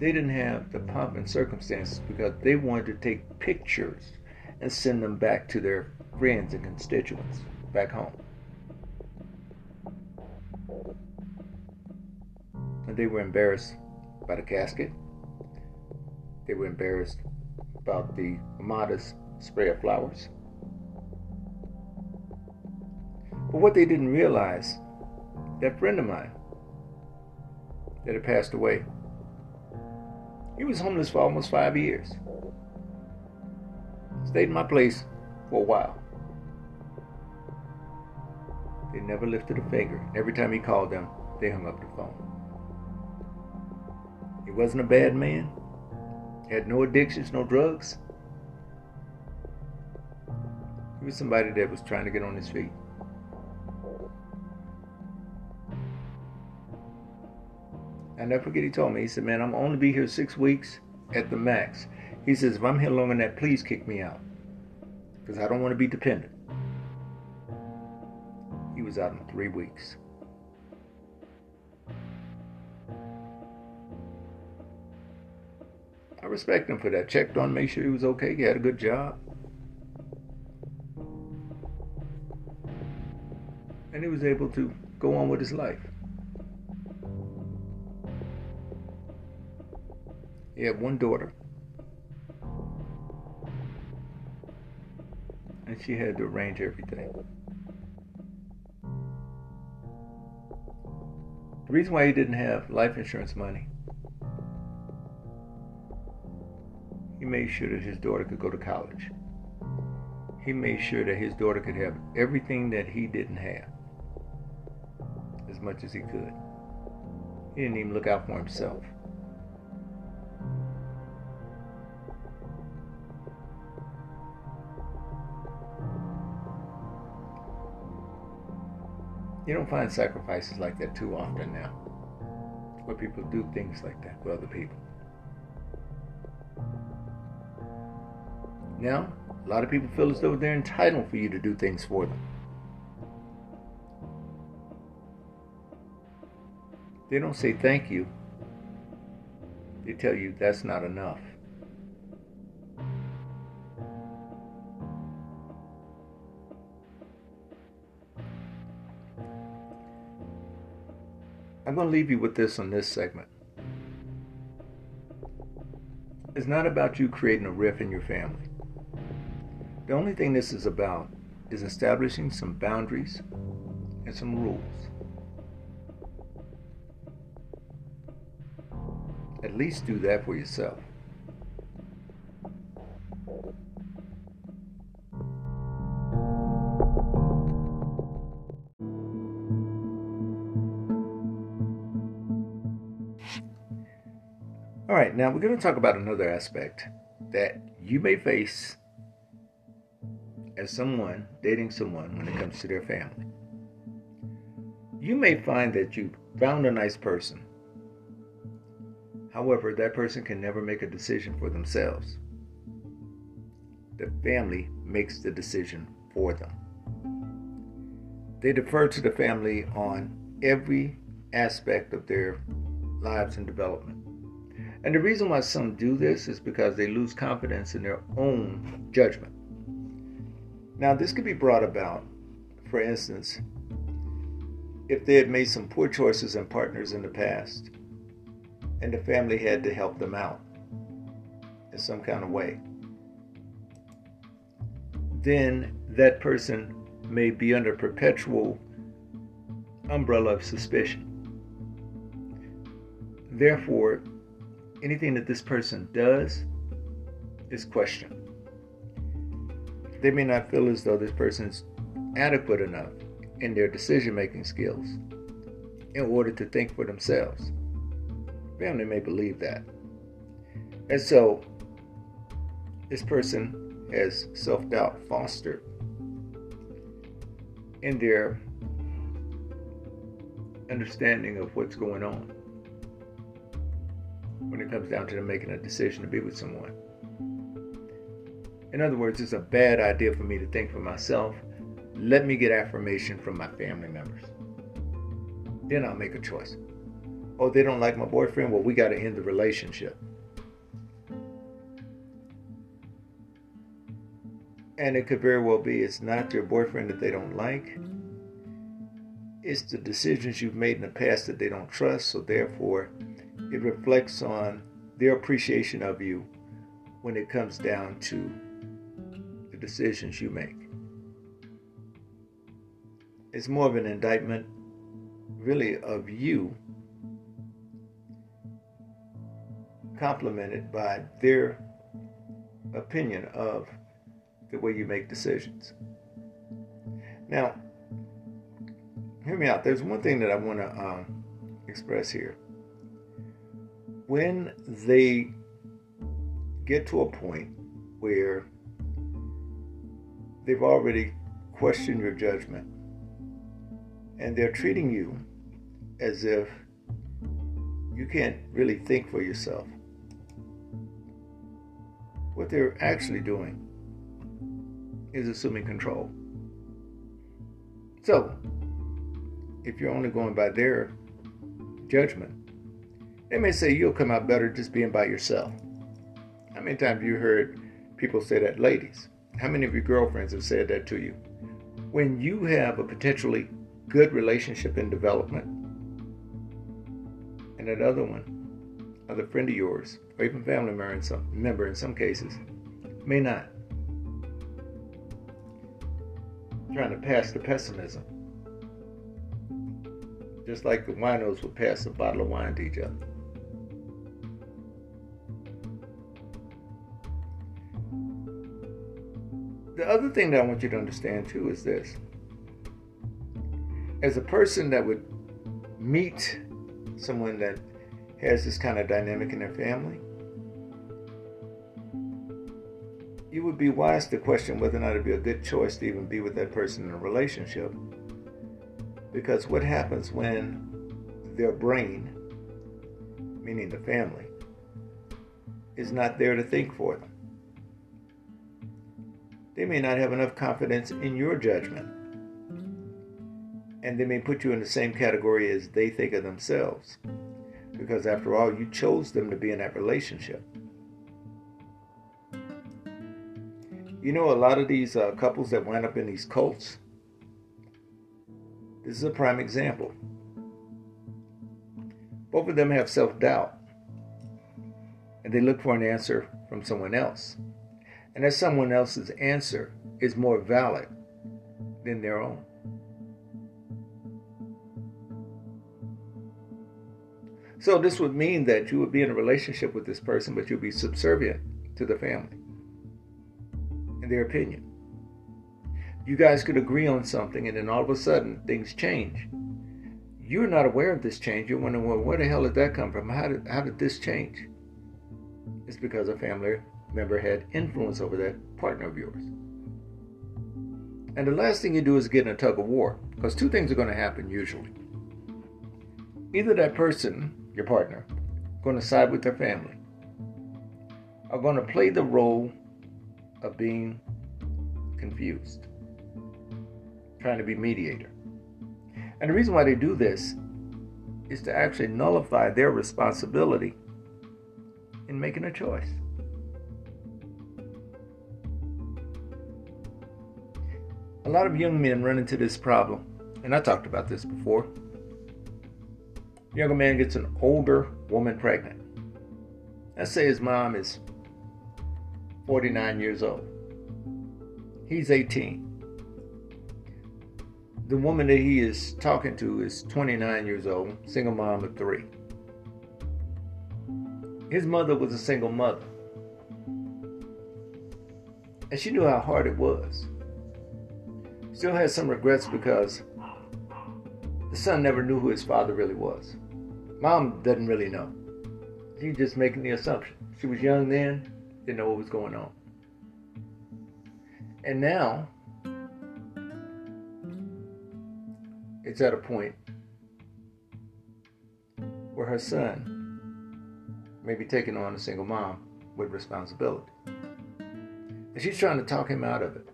[0.03, 4.11] they didn't have the pomp and circumstances because they wanted to take pictures
[4.59, 7.39] and send them back to their friends and constituents
[7.71, 8.11] back home.
[12.85, 13.75] And they were embarrassed
[14.27, 14.91] by the casket.
[16.47, 17.19] They were embarrassed
[17.77, 20.27] about the modest spray of flowers.
[23.31, 24.79] But what they didn't realize,
[25.61, 26.31] that friend of mine
[28.05, 28.83] that had passed away,
[30.57, 32.11] he was homeless for almost five years.
[34.25, 35.05] Stayed in my place
[35.49, 35.97] for a while.
[38.93, 40.01] They never lifted a finger.
[40.15, 41.07] Every time he called them,
[41.41, 42.13] they hung up the phone.
[44.45, 45.49] He wasn't a bad man.
[46.49, 47.97] Had no addictions, no drugs.
[50.99, 52.71] He was somebody that was trying to get on his feet.
[58.19, 60.79] I never forget he told me, he said, Man, I'm only be here six weeks
[61.15, 61.87] at the max.
[62.25, 64.19] He says, If I'm here longer than that, please kick me out.
[65.21, 66.31] Because I don't want to be dependent.
[68.75, 69.97] He was out in three weeks.
[76.21, 77.09] I respect him for that.
[77.09, 78.35] Checked on, made sure he was okay.
[78.35, 79.17] He had a good job.
[83.93, 85.79] And he was able to go on with his life.
[90.55, 91.33] He had one daughter.
[95.65, 97.11] And she had to arrange everything.
[101.65, 103.67] The reason why he didn't have life insurance money,
[107.17, 109.09] he made sure that his daughter could go to college.
[110.45, 113.69] He made sure that his daughter could have everything that he didn't have
[115.49, 116.33] as much as he could.
[117.55, 118.83] He didn't even look out for himself.
[129.45, 131.69] You don't find sacrifices like that too often now,
[132.85, 134.77] where people do things like that for other people.
[138.79, 139.11] Now,
[139.45, 142.05] a lot of people feel as though they're entitled for you to do things for
[142.05, 142.19] them.
[147.09, 148.07] They don't say thank you.
[149.85, 151.19] They tell you that's not enough.
[161.73, 163.27] I'm going to leave you with this on this segment.
[166.35, 168.45] It's not about you creating a rift in your family.
[169.87, 171.09] The only thing this is about
[171.49, 173.23] is establishing some boundaries
[174.05, 174.61] and some rules.
[179.43, 180.77] At least do that for yourself.
[194.89, 196.83] All right, now we're going to talk about another aspect
[197.31, 198.75] that you may face
[200.57, 203.25] as someone dating someone when it comes to their family.
[204.99, 207.45] You may find that you found a nice person.
[209.33, 212.17] However, that person can never make a decision for themselves.
[213.97, 216.51] The family makes the decision for them.
[218.41, 220.97] They defer to the family on every
[221.31, 222.41] aspect of their
[223.01, 224.02] lives and development.
[224.83, 228.89] And the reason why some do this is because they lose confidence in their own
[228.91, 229.33] judgment.
[230.77, 232.03] Now, this could be brought about,
[232.69, 233.39] for instance,
[234.89, 237.69] if they had made some poor choices and partners in the past,
[238.81, 240.41] and the family had to help them out
[241.71, 242.59] in some kind of way.
[245.21, 246.75] Then that person
[247.07, 248.59] may be under perpetual
[249.89, 251.09] umbrella of suspicion.
[253.31, 254.01] Therefore,
[254.83, 256.43] anything that this person does
[257.49, 258.29] is questioned.
[260.01, 261.63] They may not feel as though this person is
[262.17, 262.91] adequate enough
[263.39, 264.85] in their decision making skills
[265.95, 267.51] in order to think for themselves.
[268.59, 269.63] Family may believe that.
[270.89, 271.41] And so,
[272.89, 275.63] this person has self doubt fostered
[277.81, 278.39] in their
[280.69, 282.32] understanding of what's going on
[284.49, 286.73] when it comes down to them making a decision to be with someone.
[288.73, 291.35] In other words, it's a bad idea for me to think for myself.
[291.95, 294.23] Let me get affirmation from my family members.
[295.69, 296.57] Then I'll make a choice.
[297.39, 298.51] Oh, they don't like my boyfriend?
[298.51, 299.97] Well, we got to end the relationship.
[304.77, 307.77] And it could very well be it's not your boyfriend that they don't like.
[309.43, 312.89] it's the decisions you've made in the past that they don't trust, so therefore
[313.53, 314.63] it reflects on
[314.97, 316.25] their appreciation of you
[317.03, 318.31] when it comes down to
[319.51, 320.55] the decisions you make.
[323.31, 324.47] It's more of an indictment,
[325.37, 326.55] really, of you,
[329.99, 331.59] complemented by their
[332.73, 333.67] opinion of
[334.51, 335.73] the way you make decisions.
[337.27, 337.53] Now,
[339.23, 339.63] hear me out.
[339.63, 341.23] There's one thing that I want to um,
[341.67, 342.35] express here.
[344.07, 345.29] When they
[346.65, 347.49] get to a point
[347.99, 348.45] where
[350.45, 351.13] they've already
[351.53, 352.67] questioned your judgment
[354.19, 355.17] and they're treating you
[355.99, 356.49] as if
[357.95, 359.67] you can't really think for yourself.
[362.35, 363.59] What they're actually doing
[365.13, 366.09] is assuming control.
[368.01, 368.35] So,
[369.63, 370.91] if you're only going by their
[371.87, 372.42] judgment,
[373.33, 375.51] they may say you'll come out better just being by yourself.
[376.53, 377.59] How many times have you heard
[377.97, 379.09] people say that, ladies?
[379.39, 381.15] How many of your girlfriends have said that to you?
[381.91, 383.49] When you have a potentially
[383.89, 385.45] good relationship in development,
[387.57, 391.65] and that other one, other friend of yours, or even family member in some, member
[391.65, 392.35] in some cases,
[393.03, 393.47] may not.
[396.71, 398.03] Trying to pass the pessimism.
[400.45, 402.93] Just like the winos would pass a bottle of wine to each other.
[409.83, 411.97] The other thing that I want you to understand too is this.
[414.01, 415.05] As a person that would
[415.77, 416.39] meet
[416.95, 417.59] someone that
[418.21, 419.99] has this kind of dynamic in their family,
[423.29, 425.85] you would be wise to question whether or not it'd be a good choice to
[425.85, 427.75] even be with that person in a relationship.
[429.11, 430.95] Because what happens when
[431.35, 432.09] their brain,
[433.41, 434.27] meaning the family,
[435.75, 437.12] is not there to think for them?
[439.55, 441.87] They may not have enough confidence in your judgment.
[443.83, 446.97] And they may put you in the same category as they think of themselves.
[447.77, 450.43] Because after all, you chose them to be in that relationship.
[454.01, 456.77] You know, a lot of these uh, couples that wind up in these cults,
[458.83, 459.93] this is a prime example.
[462.31, 463.55] Both of them have self doubt,
[465.23, 467.37] and they look for an answer from someone else.
[468.15, 470.87] And that someone else's answer is more valid
[471.83, 472.43] than their own.
[477.59, 480.49] So, this would mean that you would be in a relationship with this person, but
[480.49, 481.39] you'd be subservient
[481.77, 482.37] to the family
[484.01, 484.69] and their opinion.
[486.05, 489.29] You guys could agree on something, and then all of a sudden things change.
[490.21, 491.49] You're not aware of this change.
[491.49, 493.07] You're wondering, well, where the hell did that come from?
[493.07, 494.37] How did, how did this change?
[495.65, 496.57] It's because of family
[496.93, 499.23] member had influence over that partner of yours.
[501.15, 503.49] And the last thing you do is get in a tug of war, because two
[503.49, 504.69] things are going to happen usually.
[506.33, 508.05] Either that person, your partner,
[508.63, 509.75] going to side with their family,
[511.29, 512.51] are going to play the role
[513.43, 513.99] of being
[514.97, 515.67] confused,
[517.19, 518.09] trying to be mediator.
[519.21, 520.35] And the reason why they do this
[521.29, 523.75] is to actually nullify their responsibility
[525.07, 525.89] in making a choice.
[531.25, 533.05] A lot of young men run into this problem,
[533.43, 534.67] and I talked about this before.
[536.53, 538.81] Younger man gets an older woman pregnant.
[539.97, 540.99] Let's say his mom is
[542.45, 543.47] 49 years old.
[544.89, 545.69] He's 18.
[547.87, 552.03] The woman that he is talking to is 29 years old, single mom of three.
[554.51, 555.85] His mother was a single mother.
[558.69, 560.07] And she knew how hard it was.
[561.53, 563.03] Still has some regrets because
[564.49, 566.35] the son never knew who his father really was.
[566.99, 568.11] Mom doesn't really know.
[568.99, 570.15] She's just making the assumption.
[570.39, 571.31] She was young then,
[571.65, 572.49] didn't know what was going on.
[574.63, 575.27] And now,
[578.83, 579.53] it's at a point
[582.15, 583.19] where her son
[584.23, 585.67] may be taking on a single mom
[585.97, 586.91] with responsibility.
[587.07, 589.67] And she's trying to talk him out of it.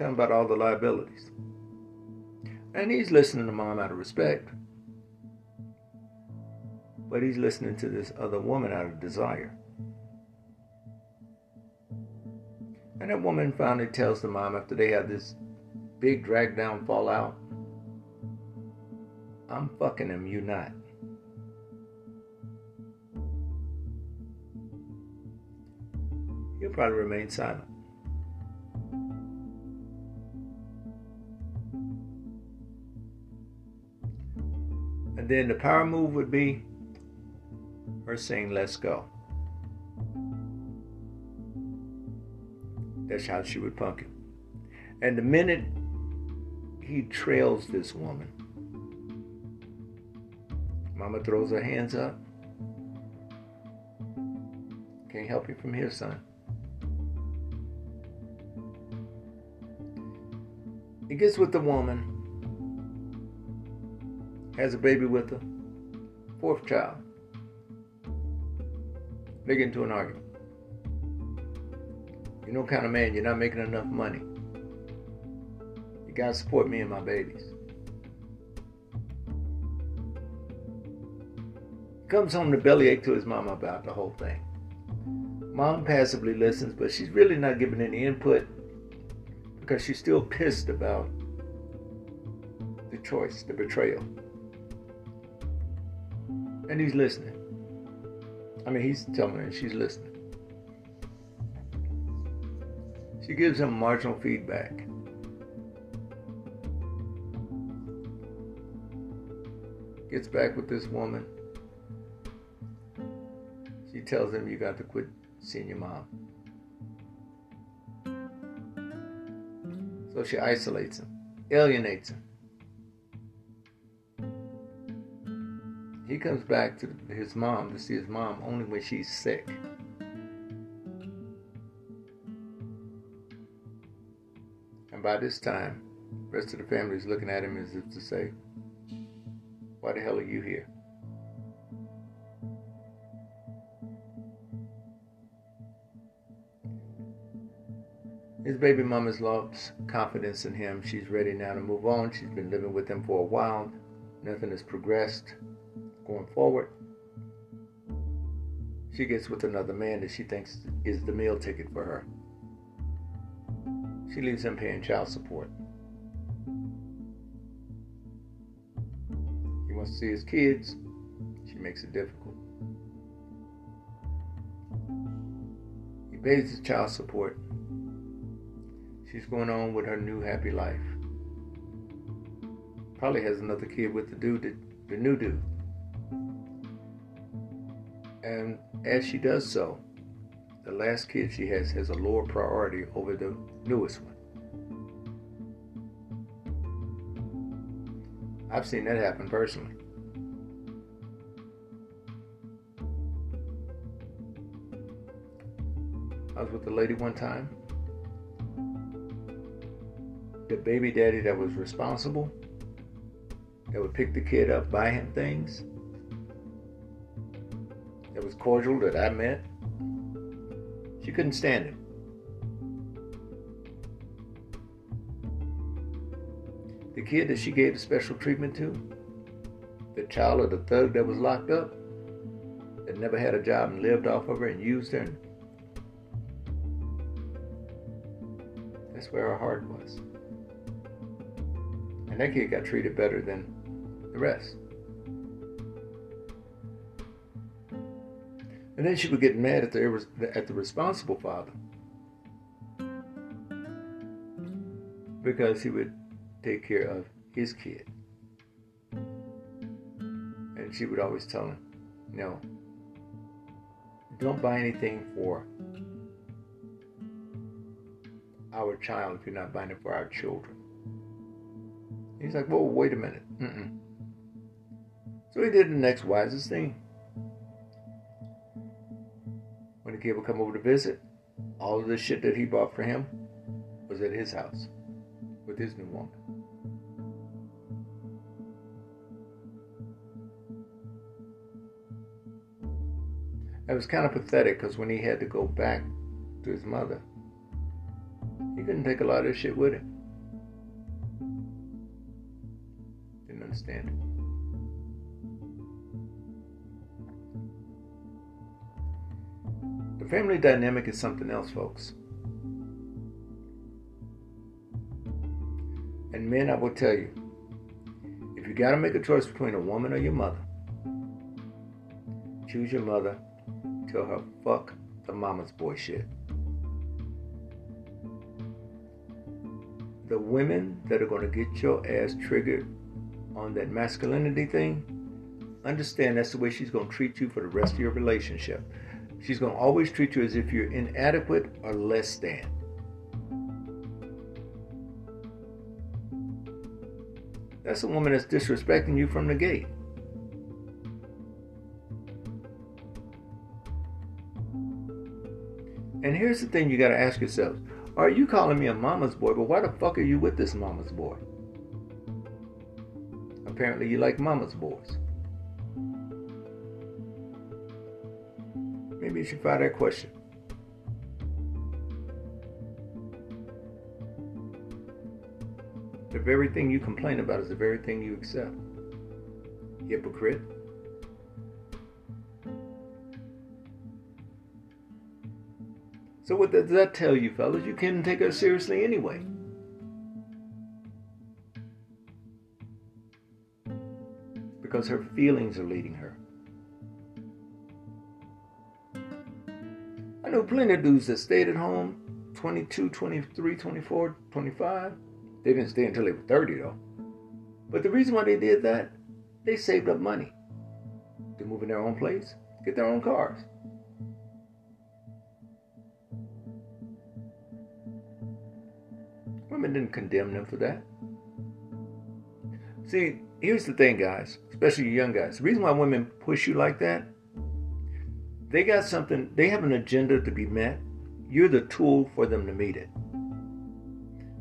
[0.00, 1.30] Him about all the liabilities.
[2.74, 4.48] And he's listening to mom out of respect.
[7.10, 9.54] But he's listening to this other woman out of desire.
[13.00, 15.34] And that woman finally tells the mom after they have this
[15.98, 17.36] big drag down fallout.
[19.50, 20.72] I'm fucking him, you not.
[26.58, 27.69] He'll probably remain silent.
[35.30, 36.62] Then the power move would be
[38.06, 39.04] her saying, Let's go.
[43.06, 44.12] That's how she would punk him.
[45.02, 45.64] And the minute
[46.82, 48.28] he trails this woman,
[50.96, 52.18] Mama throws her hands up.
[55.10, 56.20] Can't help you from here, son.
[61.08, 62.19] He gets with the woman,
[64.60, 65.40] has a baby with her,
[66.38, 66.96] fourth child.
[69.46, 70.26] They get into an argument.
[72.44, 74.20] You're no kind of man, you're not making enough money.
[76.06, 77.42] You gotta support me and my babies.
[82.08, 84.42] Comes home to bellyache to his mama about the whole thing.
[85.54, 88.46] Mom passively listens, but she's really not giving any input
[89.60, 91.08] because she's still pissed about
[92.90, 94.04] the choice, the betrayal.
[96.70, 97.34] And he's listening.
[98.64, 100.12] I mean, he's telling her, and she's listening.
[103.26, 104.70] She gives him marginal feedback.
[110.08, 111.26] Gets back with this woman.
[113.92, 115.08] She tells him, You got to quit
[115.40, 116.06] seeing your mom.
[120.14, 121.08] So she isolates him,
[121.50, 122.22] alienates him.
[126.10, 129.48] He comes back to his mom to see his mom only when she's sick.
[134.92, 135.80] And by this time,
[136.32, 138.32] the rest of the family is looking at him as if to say,
[139.80, 140.66] Why the hell are you here?
[148.44, 150.82] His baby mama's lost confidence in him.
[150.84, 152.10] She's ready now to move on.
[152.10, 153.70] She's been living with him for a while.
[154.24, 155.36] Nothing has progressed
[156.06, 156.68] going forward.
[158.96, 162.06] She gets with another man that she thinks is the meal ticket for her.
[164.12, 165.50] She leaves him paying child support.
[169.68, 170.76] He wants to see his kids.
[171.48, 172.34] She makes it difficult.
[176.10, 177.38] He pays his child support.
[179.10, 180.80] She's going on with her new happy life.
[182.98, 184.56] Probably has another kid with the dude, that,
[184.88, 185.42] the new dude.
[188.22, 189.78] And as she does so,
[190.64, 193.34] the last kid she has has a lower priority over the
[193.64, 194.14] newest one.
[198.52, 199.74] I've seen that happen personally.
[206.36, 207.48] I was with a lady one time.
[210.48, 212.32] The baby daddy that was responsible,
[213.70, 215.62] that would pick the kid up, buy him things,
[218.34, 219.44] cordial that I met,
[221.04, 221.76] she couldn't stand him.
[226.94, 228.72] The kid that she gave special treatment to,
[229.96, 231.74] the child of the thug that was locked up,
[232.86, 235.06] that never had a job and lived off of her and used her.
[238.92, 239.96] That's where her heart was.
[242.10, 243.46] And that kid got treated better than
[244.12, 244.56] the rest.
[248.80, 251.52] And then she would get mad at the at the responsible father
[255.22, 255.92] because he would
[256.42, 257.04] take care of
[257.34, 257.86] his kid.
[258.92, 261.58] And she would always tell him,
[262.10, 262.40] "No,
[264.18, 265.44] don't buy anything for
[268.54, 270.56] our child if you're not buying it for our children."
[272.18, 273.76] He's like, "Whoa, wait a minute." Mm-mm.
[275.32, 276.79] So he did the next wisest thing.
[280.00, 281.00] Kid would come over to visit,
[281.58, 283.06] all of the shit that he bought for him
[283.88, 284.68] was at his house
[285.46, 286.10] with his new woman.
[293.68, 295.84] It was kind of pathetic because when he had to go back
[296.42, 297.00] to his mother,
[298.56, 299.96] he couldn't take a lot of shit with him.
[303.28, 304.09] Didn't understand it.
[310.10, 311.92] Family dynamic is something else, folks.
[316.12, 317.14] And men, I will tell you,
[318.36, 320.38] if you got to make a choice between a woman or your mother,
[322.48, 323.16] choose your mother.
[323.92, 324.74] Tell her, fuck
[325.06, 326.04] the mama's boy shit.
[330.08, 332.66] The women that are going to get your ass triggered
[333.36, 334.84] on that masculinity thing,
[335.64, 338.60] understand that's the way she's going to treat you for the rest of your relationship.
[339.22, 342.46] She's going to always treat you as if you're inadequate or less than.
[347.62, 349.66] That's a woman that's disrespecting you from the gate.
[356.02, 357.56] And here's the thing you got to ask yourself
[357.96, 360.54] Are you calling me a mama's boy, but why the fuck are you with this
[360.54, 361.16] mama's boy?
[363.46, 364.96] Apparently, you like mama's boys.
[369.00, 370.10] Maybe you should try that question.
[376.10, 378.54] The very thing you complain about is the very thing you accept.
[379.88, 380.42] Hypocrite.
[386.24, 387.64] So what does that tell you, fellas?
[387.64, 389.20] You can't take her seriously anyway.
[394.60, 396.16] Because her feelings are leading her.
[400.50, 401.96] Plenty of dudes that stayed at home
[402.34, 404.92] 22, 23, 24, 25.
[405.44, 406.74] They didn't stay until they were 30 though.
[407.70, 408.90] But the reason why they did that,
[409.46, 410.32] they saved up money
[411.38, 413.40] to move in their own place, get their own cars.
[419.50, 420.82] Women didn't condemn them for that.
[422.86, 425.38] See, here's the thing, guys, especially you young guys.
[425.38, 427.04] The reason why women push you like that,
[428.50, 430.78] they got something, they have an agenda to be met.
[431.28, 432.88] You're the tool for them to meet it.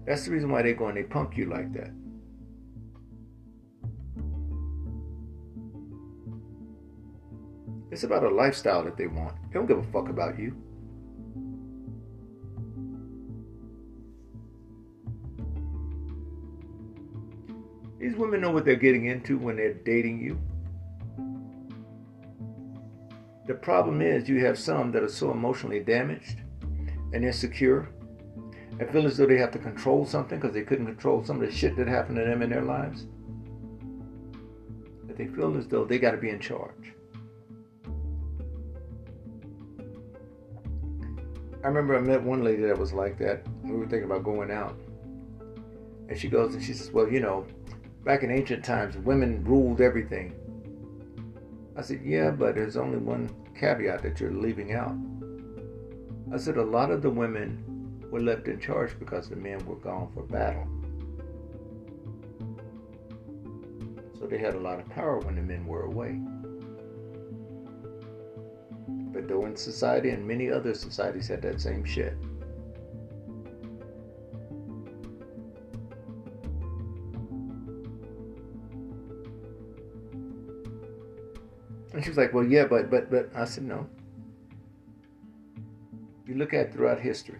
[0.05, 1.91] That's the reason why they go and they punk you like that.
[7.91, 9.35] It's about a lifestyle that they want.
[9.47, 10.55] They don't give a fuck about you.
[17.99, 20.39] These women know what they're getting into when they're dating you.
[23.49, 26.43] The problem is you have some that are so emotionally damaged
[27.13, 27.89] and insecure
[28.79, 31.49] and feel as though they have to control something because they couldn't control some of
[31.49, 33.07] the shit that happened to them in their lives.
[35.07, 36.93] That they feel as though they got to be in charge.
[41.63, 43.47] I remember I met one lady that was like that.
[43.63, 44.79] We were thinking about going out.
[46.07, 47.47] And she goes and she says, Well, you know,
[48.03, 50.38] back in ancient times, women ruled everything.
[51.79, 54.97] I said, Yeah, but there's only one caveat that you're leaving out.
[56.29, 59.77] I said, A lot of the women were left in charge because the men were
[59.77, 60.67] gone for battle.
[64.19, 66.19] So they had a lot of power when the men were away.
[69.13, 72.17] But Bedouin society and many other societies had that same shit.
[81.99, 83.29] And she was like, Well, yeah, but, but, but.
[83.35, 83.85] I said, No.
[86.25, 87.39] You look at throughout history.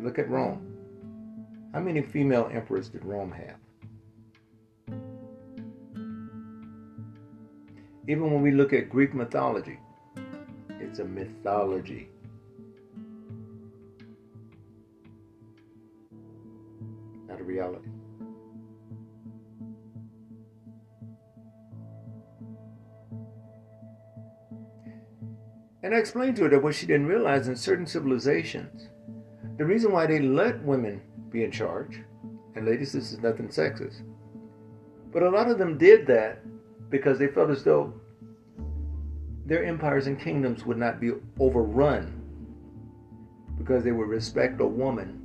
[0.00, 0.74] Look at Rome.
[1.74, 4.96] How many female emperors did Rome have?
[8.08, 9.78] Even when we look at Greek mythology,
[10.80, 12.08] it's a mythology.
[17.28, 17.90] Not a reality.
[25.82, 28.88] And I explained to her that what she didn't realize in certain civilizations,
[29.56, 31.00] the reason why they let women
[31.30, 32.00] be in charge,
[32.54, 34.02] and ladies, this is nothing sexist,
[35.12, 36.40] but a lot of them did that
[36.90, 37.92] because they felt as though
[39.46, 42.18] their empires and kingdoms would not be overrun
[43.56, 45.20] because they would respect a woman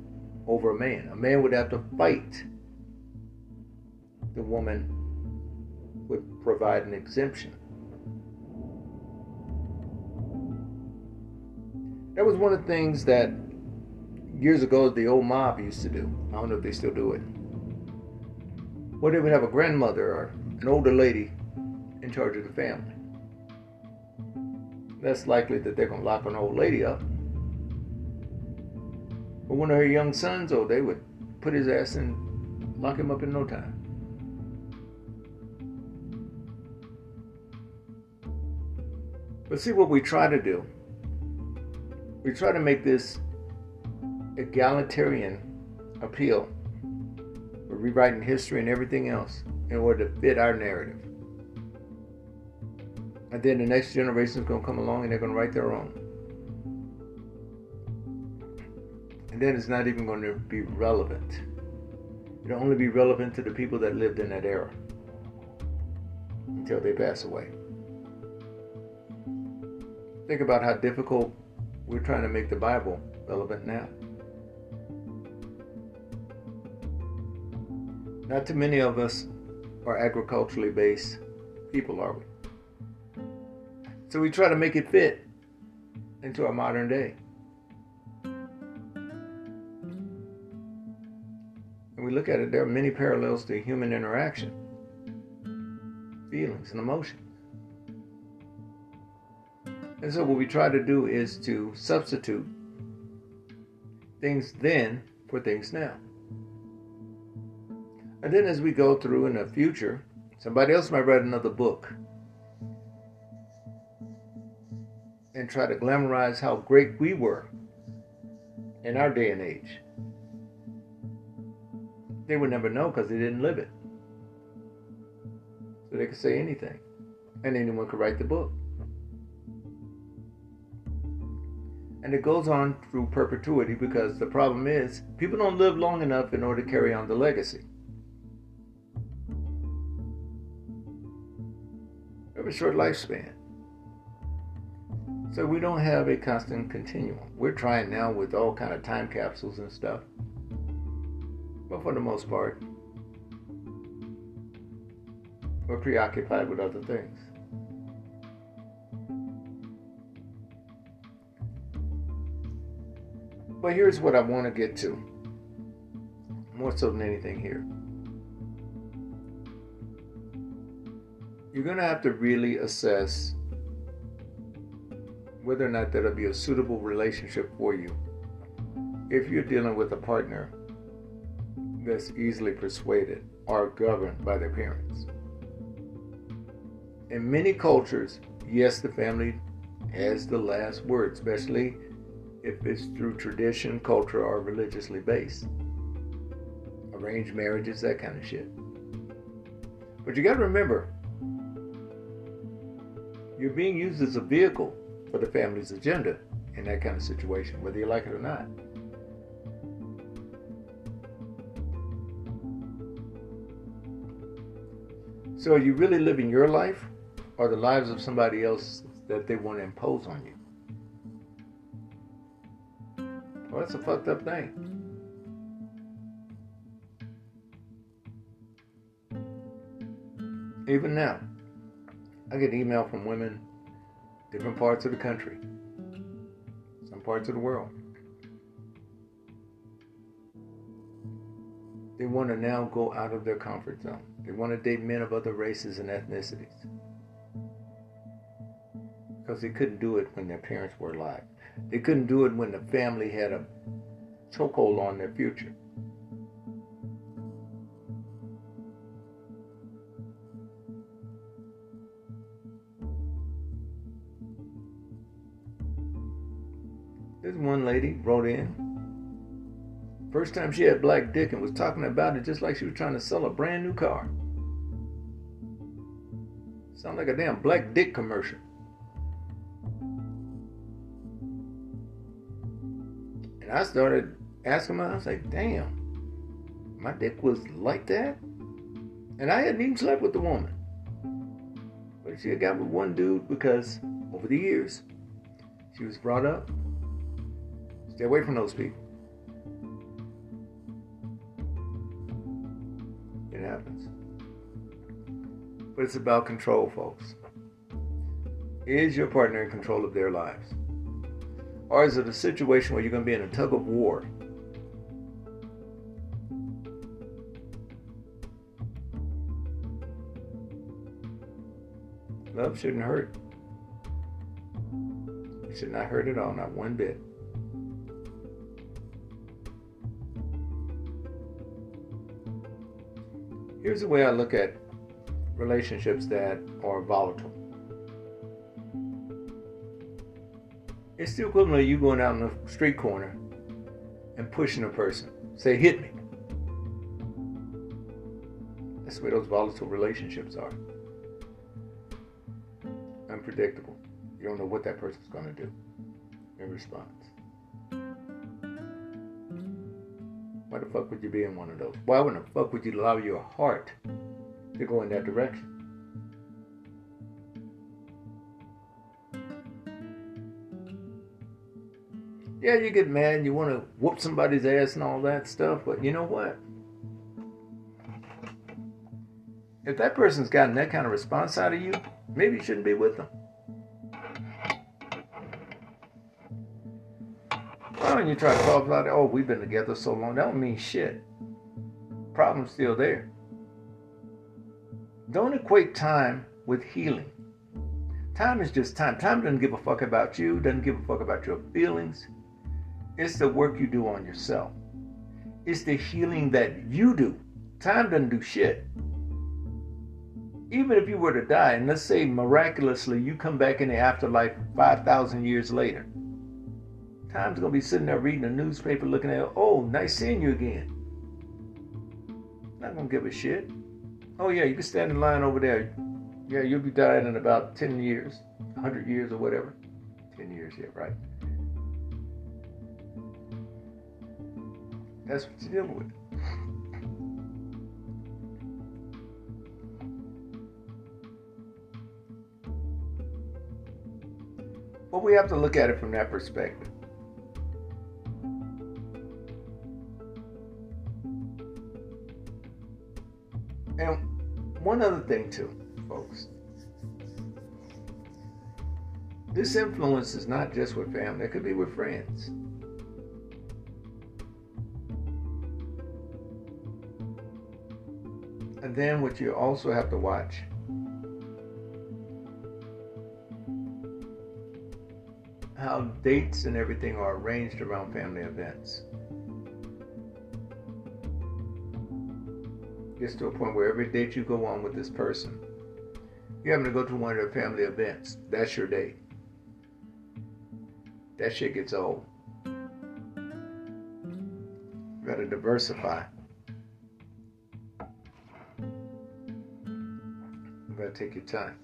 [0.46, 1.08] over a man.
[1.12, 2.44] A man would have to fight.
[4.34, 4.88] The woman
[6.08, 7.54] would provide an exemption.
[12.14, 13.32] That was one of the things that
[14.38, 16.08] years ago the old mob used to do.
[16.30, 17.20] I don't know if they still do it.
[19.00, 21.32] Where they would have a grandmother or an older lady
[22.02, 22.94] in charge of the family.
[25.02, 27.00] Less likely that they're to lock an old lady up.
[29.48, 31.02] But one of her young sons, oh, they would
[31.40, 32.16] put his ass in,
[32.78, 33.80] lock him up in no time.
[39.48, 40.64] But see what we try to do.
[42.24, 43.20] We try to make this
[44.36, 45.38] egalitarian
[46.02, 46.48] appeal
[47.68, 50.96] rewriting history and everything else in order to fit our narrative.
[53.30, 55.52] And then the next generation is going to come along and they're going to write
[55.52, 55.92] their own.
[59.32, 61.42] And then it's not even going to be relevant.
[62.44, 64.70] It'll only be relevant to the people that lived in that era
[66.46, 67.48] until they pass away.
[70.26, 71.34] Think about how difficult
[71.86, 73.88] we're trying to make the Bible relevant now.
[78.26, 79.26] Not too many of us
[79.86, 81.18] are agriculturally based
[81.72, 82.24] people, are we?
[84.08, 85.26] So we try to make it fit
[86.22, 87.16] into our modern day.
[91.96, 94.52] And we look at it, there are many parallels to human interaction,
[96.30, 97.23] feelings, and emotions.
[100.04, 102.46] And so what we try to do is to substitute
[104.20, 105.94] things then for things now.
[108.22, 110.04] And then as we go through in the future,
[110.38, 111.90] somebody else might write another book
[115.34, 117.48] and try to glamorize how great we were
[118.84, 119.80] in our day and age.
[122.26, 123.70] They would never know because they didn't live it.
[125.90, 126.78] So they could say anything,
[127.42, 128.52] and anyone could write the book.
[132.04, 136.34] And it goes on through perpetuity because the problem is people don't live long enough
[136.34, 137.62] in order to carry on the legacy.
[142.46, 143.32] A short lifespan.
[145.34, 147.18] So we don't have a constant continuum.
[147.36, 150.02] We're trying now with all kind of time capsules and stuff.
[151.70, 152.62] But for the most part,
[155.66, 157.23] we're preoccupied with other things.
[163.64, 165.02] But here's what I want to get to,
[166.54, 167.64] more so than anything here.
[171.50, 173.34] You're going to have to really assess
[175.42, 177.96] whether or not that'll be a suitable relationship for you
[179.08, 180.50] if you're dealing with a partner
[181.86, 185.06] that's easily persuaded or governed by their parents.
[187.08, 189.40] In many cultures, yes, the family
[189.90, 191.78] has the last word, especially
[192.44, 195.48] if it's through tradition, culture, or religiously based.
[196.92, 198.46] Arranged marriages, that kind of shit.
[200.04, 200.92] But you got to remember,
[203.38, 204.76] you're being used as a vehicle
[205.10, 206.18] for the family's agenda
[206.54, 208.46] in that kind of situation, whether you like it or not.
[215.38, 216.84] So, are you really living your life
[217.38, 220.34] or the lives of somebody else that they want to impose on you?
[223.54, 224.50] Well, that's a fucked up thing.
[230.68, 231.20] Even now,
[232.32, 233.40] I get email from women
[234.32, 235.38] different parts of the country,
[236.90, 237.70] some parts of the world.
[241.96, 244.02] They want to now go out of their comfort zone.
[244.26, 246.66] They want to date men of other races and ethnicities.
[249.20, 251.22] Because they couldn't do it when their parents were alive.
[251.70, 253.44] They couldn't do it when the family had a
[254.32, 255.54] chokehold on their future.
[267.22, 268.54] This one lady wrote in.
[270.12, 272.74] First time she had black dick and was talking about it just like she was
[272.74, 274.10] trying to sell a brand new car.
[276.76, 278.38] Sound like a damn black dick commercial.
[283.44, 288.18] And I started asking her, I was like, damn, my dick was like that?
[289.18, 290.52] And I hadn't even slept with the woman.
[292.04, 293.80] But she had got with one dude because
[294.14, 294.82] over the years,
[295.76, 296.50] she was brought up
[297.94, 298.80] Stay away from those people.
[303.32, 303.88] It happens.
[305.76, 307.14] But it's about control, folks.
[308.66, 310.54] Is your partner in control of their lives?
[311.68, 314.04] Or is it a situation where you're going to be in a tug of war?
[322.34, 323.16] Love shouldn't hurt.
[325.48, 327.00] It should not hurt at all, not one bit.
[333.62, 334.56] Here's the way I look at
[335.36, 337.33] relationships that are volatile.
[340.96, 343.16] It's the equivalent of you going out in the street corner
[344.16, 345.10] and pushing a person.
[345.36, 345.90] Say, hit me.
[348.84, 350.52] That's way those volatile relationships are.
[353.10, 353.76] Unpredictable.
[354.20, 355.50] You don't know what that person's going to do
[356.38, 357.04] in response.
[360.48, 361.74] Why the fuck would you be in one of those?
[361.86, 363.72] Why the fuck would you allow your heart
[364.56, 365.53] to go in that direction?
[372.44, 375.62] Yeah, you get mad and you want to whoop somebody's ass and all that stuff,
[375.64, 376.36] but you know what?
[379.64, 381.72] If that person's gotten that kind of response out of you,
[382.14, 383.06] maybe you shouldn't be with them.
[387.78, 388.90] Why don't you try to about it?
[388.90, 390.14] Oh, we've been together so long.
[390.14, 391.02] That don't mean shit.
[392.12, 393.10] Problem's still there.
[395.10, 397.10] Don't equate time with healing.
[398.14, 398.98] Time is just time.
[398.98, 402.06] Time doesn't give a fuck about you, doesn't give a fuck about your feelings.
[402.96, 404.52] It's the work you do on yourself.
[405.46, 407.18] It's the healing that you do.
[407.58, 408.66] Time doesn't do shit.
[410.50, 413.76] Even if you were to die, and let's say miraculously you come back in the
[413.76, 415.86] afterlife 5,000 years later,
[417.12, 420.70] time's gonna be sitting there reading a newspaper looking at, oh, nice seeing you again.
[422.60, 423.50] Not gonna give a shit.
[424.20, 425.74] Oh, yeah, you can stand in line over there.
[426.28, 428.20] Yeah, you'll be dying in about 10 years,
[428.54, 429.56] 100 years, or whatever.
[430.16, 430.92] 10 years, yeah, right.
[435.06, 435.92] That's what you're dealing with.
[444.90, 446.70] But we have to look at it from that perspective.
[453.76, 453.98] And
[454.60, 455.50] one other thing, too,
[455.88, 456.28] folks.
[459.32, 462.30] This influence is not just with family, it could be with friends.
[468.74, 470.42] Then what you also have to watch
[475.56, 478.82] how dates and everything are arranged around family events.
[482.98, 485.38] Gets to a point where every date you go on with this person,
[486.44, 488.18] you happen to go to one of their family events.
[488.28, 488.96] That's your date.
[491.18, 492.04] That shit gets old.
[492.44, 492.52] You
[495.06, 496.02] gotta diversify.
[500.84, 501.56] Gotta take your time.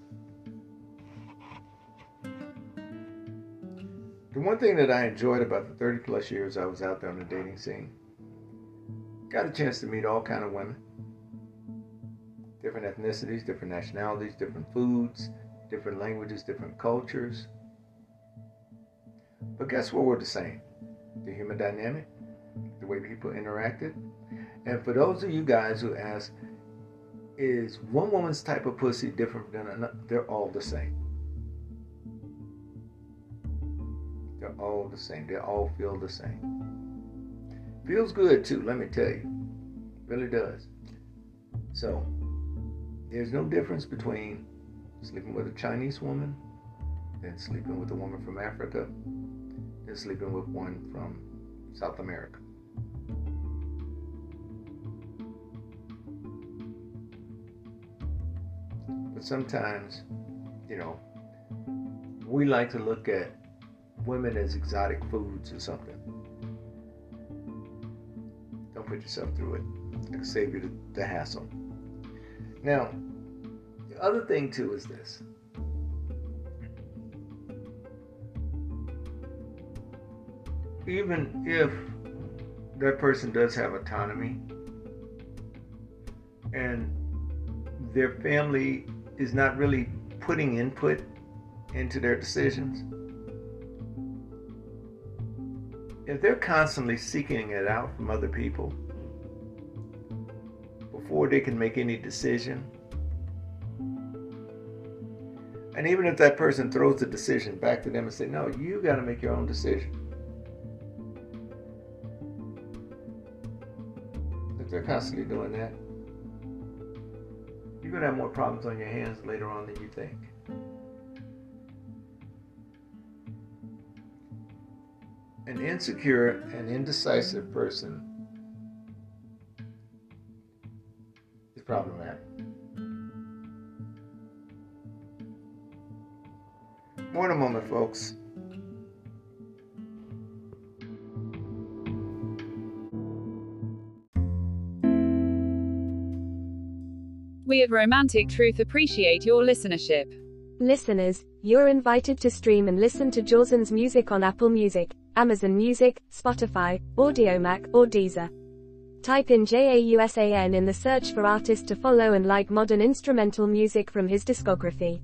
[4.33, 7.09] The one thing that I enjoyed about the 30 plus years I was out there
[7.09, 7.91] on the dating scene,
[9.29, 10.75] got a chance to meet all kind of women.
[12.63, 15.29] Different ethnicities, different nationalities, different foods,
[15.69, 17.47] different languages, different cultures.
[19.57, 20.61] But guess what we're the same?
[21.25, 22.07] The human dynamic,
[22.79, 23.93] the way people interacted.
[24.65, 26.31] And for those of you guys who ask,
[27.37, 29.97] is one woman's type of pussy different than another?
[30.07, 30.95] They're all the same.
[34.39, 35.27] They're all the same.
[35.27, 36.61] They all feel the same.
[37.87, 39.23] Feels good too, let me tell you.
[40.07, 40.67] Really does.
[41.73, 42.05] So,
[43.09, 44.45] there's no difference between
[45.01, 46.35] sleeping with a Chinese woman
[47.23, 48.87] and sleeping with a woman from Africa
[49.87, 51.19] and sleeping with one from
[51.73, 52.40] South America.
[59.21, 60.01] But sometimes,
[60.67, 60.99] you know,
[62.25, 63.29] we like to look at
[64.03, 65.95] women as exotic foods or something.
[68.73, 69.61] Don't put yourself through it.
[70.11, 70.71] It'll save you the,
[71.01, 71.47] the hassle.
[72.63, 72.89] Now,
[73.89, 75.21] the other thing too is this.
[80.87, 81.69] Even if
[82.79, 84.39] that person does have autonomy
[86.53, 86.91] and
[87.93, 88.87] their family
[89.21, 89.87] is not really
[90.19, 91.01] putting input
[91.73, 92.83] into their decisions,
[96.07, 98.73] if they're constantly seeking it out from other people
[100.91, 102.63] before they can make any decision,
[105.77, 108.81] and even if that person throws the decision back to them and say, "No, you
[108.81, 109.91] got to make your own decision,"
[114.59, 115.71] if they're constantly doing that,
[117.91, 120.15] you're gonna have more problems on your hands later on than you think.
[125.45, 128.29] An insecure and indecisive person
[131.57, 132.21] is problematic.
[137.11, 138.15] More in a moment, folks.
[147.51, 150.05] We at Romantic Truth appreciate your listenership.
[150.61, 156.01] Listeners, you're invited to stream and listen to Jausan's music on Apple Music, Amazon Music,
[156.09, 158.29] Spotify, Audiomack, or Deezer.
[159.03, 163.91] Type in JAUSAN in the search for artist to follow and like modern instrumental music
[163.91, 165.01] from his discography.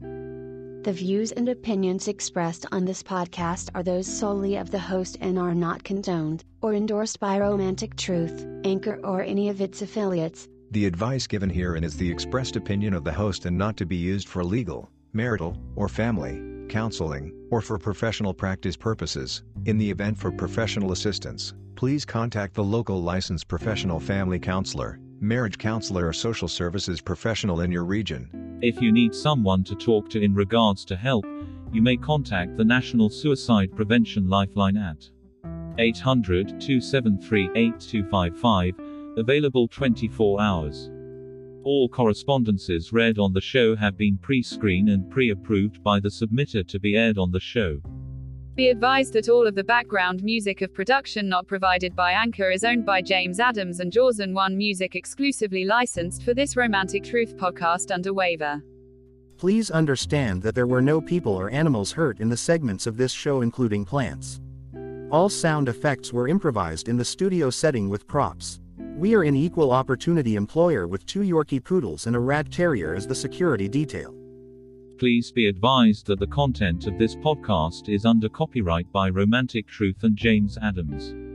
[0.86, 5.38] The views and opinions expressed on this podcast are those solely of the host and
[5.38, 10.48] are not condoned or endorsed by Romantic Truth, Anchor, or any of its affiliates.
[10.72, 13.96] The advice given herein is the expressed opinion of the host and not to be
[13.96, 19.44] used for legal, marital, or family counseling, or for professional practice purposes.
[19.66, 25.58] In the event for professional assistance, please contact the local licensed professional family counselor, marriage
[25.58, 28.60] counselor, or social services professional in your region.
[28.62, 31.26] If you need someone to talk to in regards to help,
[31.72, 35.10] you may contact the National Suicide Prevention Lifeline at
[35.78, 38.87] 800 273 8255,
[39.18, 40.90] available 24 hours.
[41.64, 46.80] All correspondences read on the show have been pre-screened and pre-approved by the submitter to
[46.80, 47.82] be aired on the show.
[48.56, 52.64] Be advised that all of the background music of production not provided by Anchor is
[52.64, 57.92] owned by James Adams and Jausan One Music exclusively licensed for this Romantic Truth podcast
[57.92, 58.64] under waiver.
[59.38, 63.12] Please understand that there were no people or animals hurt in the segments of this
[63.12, 64.42] show, including plants.
[65.12, 68.60] All sound effects were improvised in the studio setting with props.
[68.98, 73.06] We are an equal opportunity employer with two Yorkie poodles and a rat terrier as
[73.06, 74.16] the security detail.
[74.98, 79.98] Please be advised that the content of this podcast is under copyright by Romantic Truth
[80.02, 81.27] and James Adams.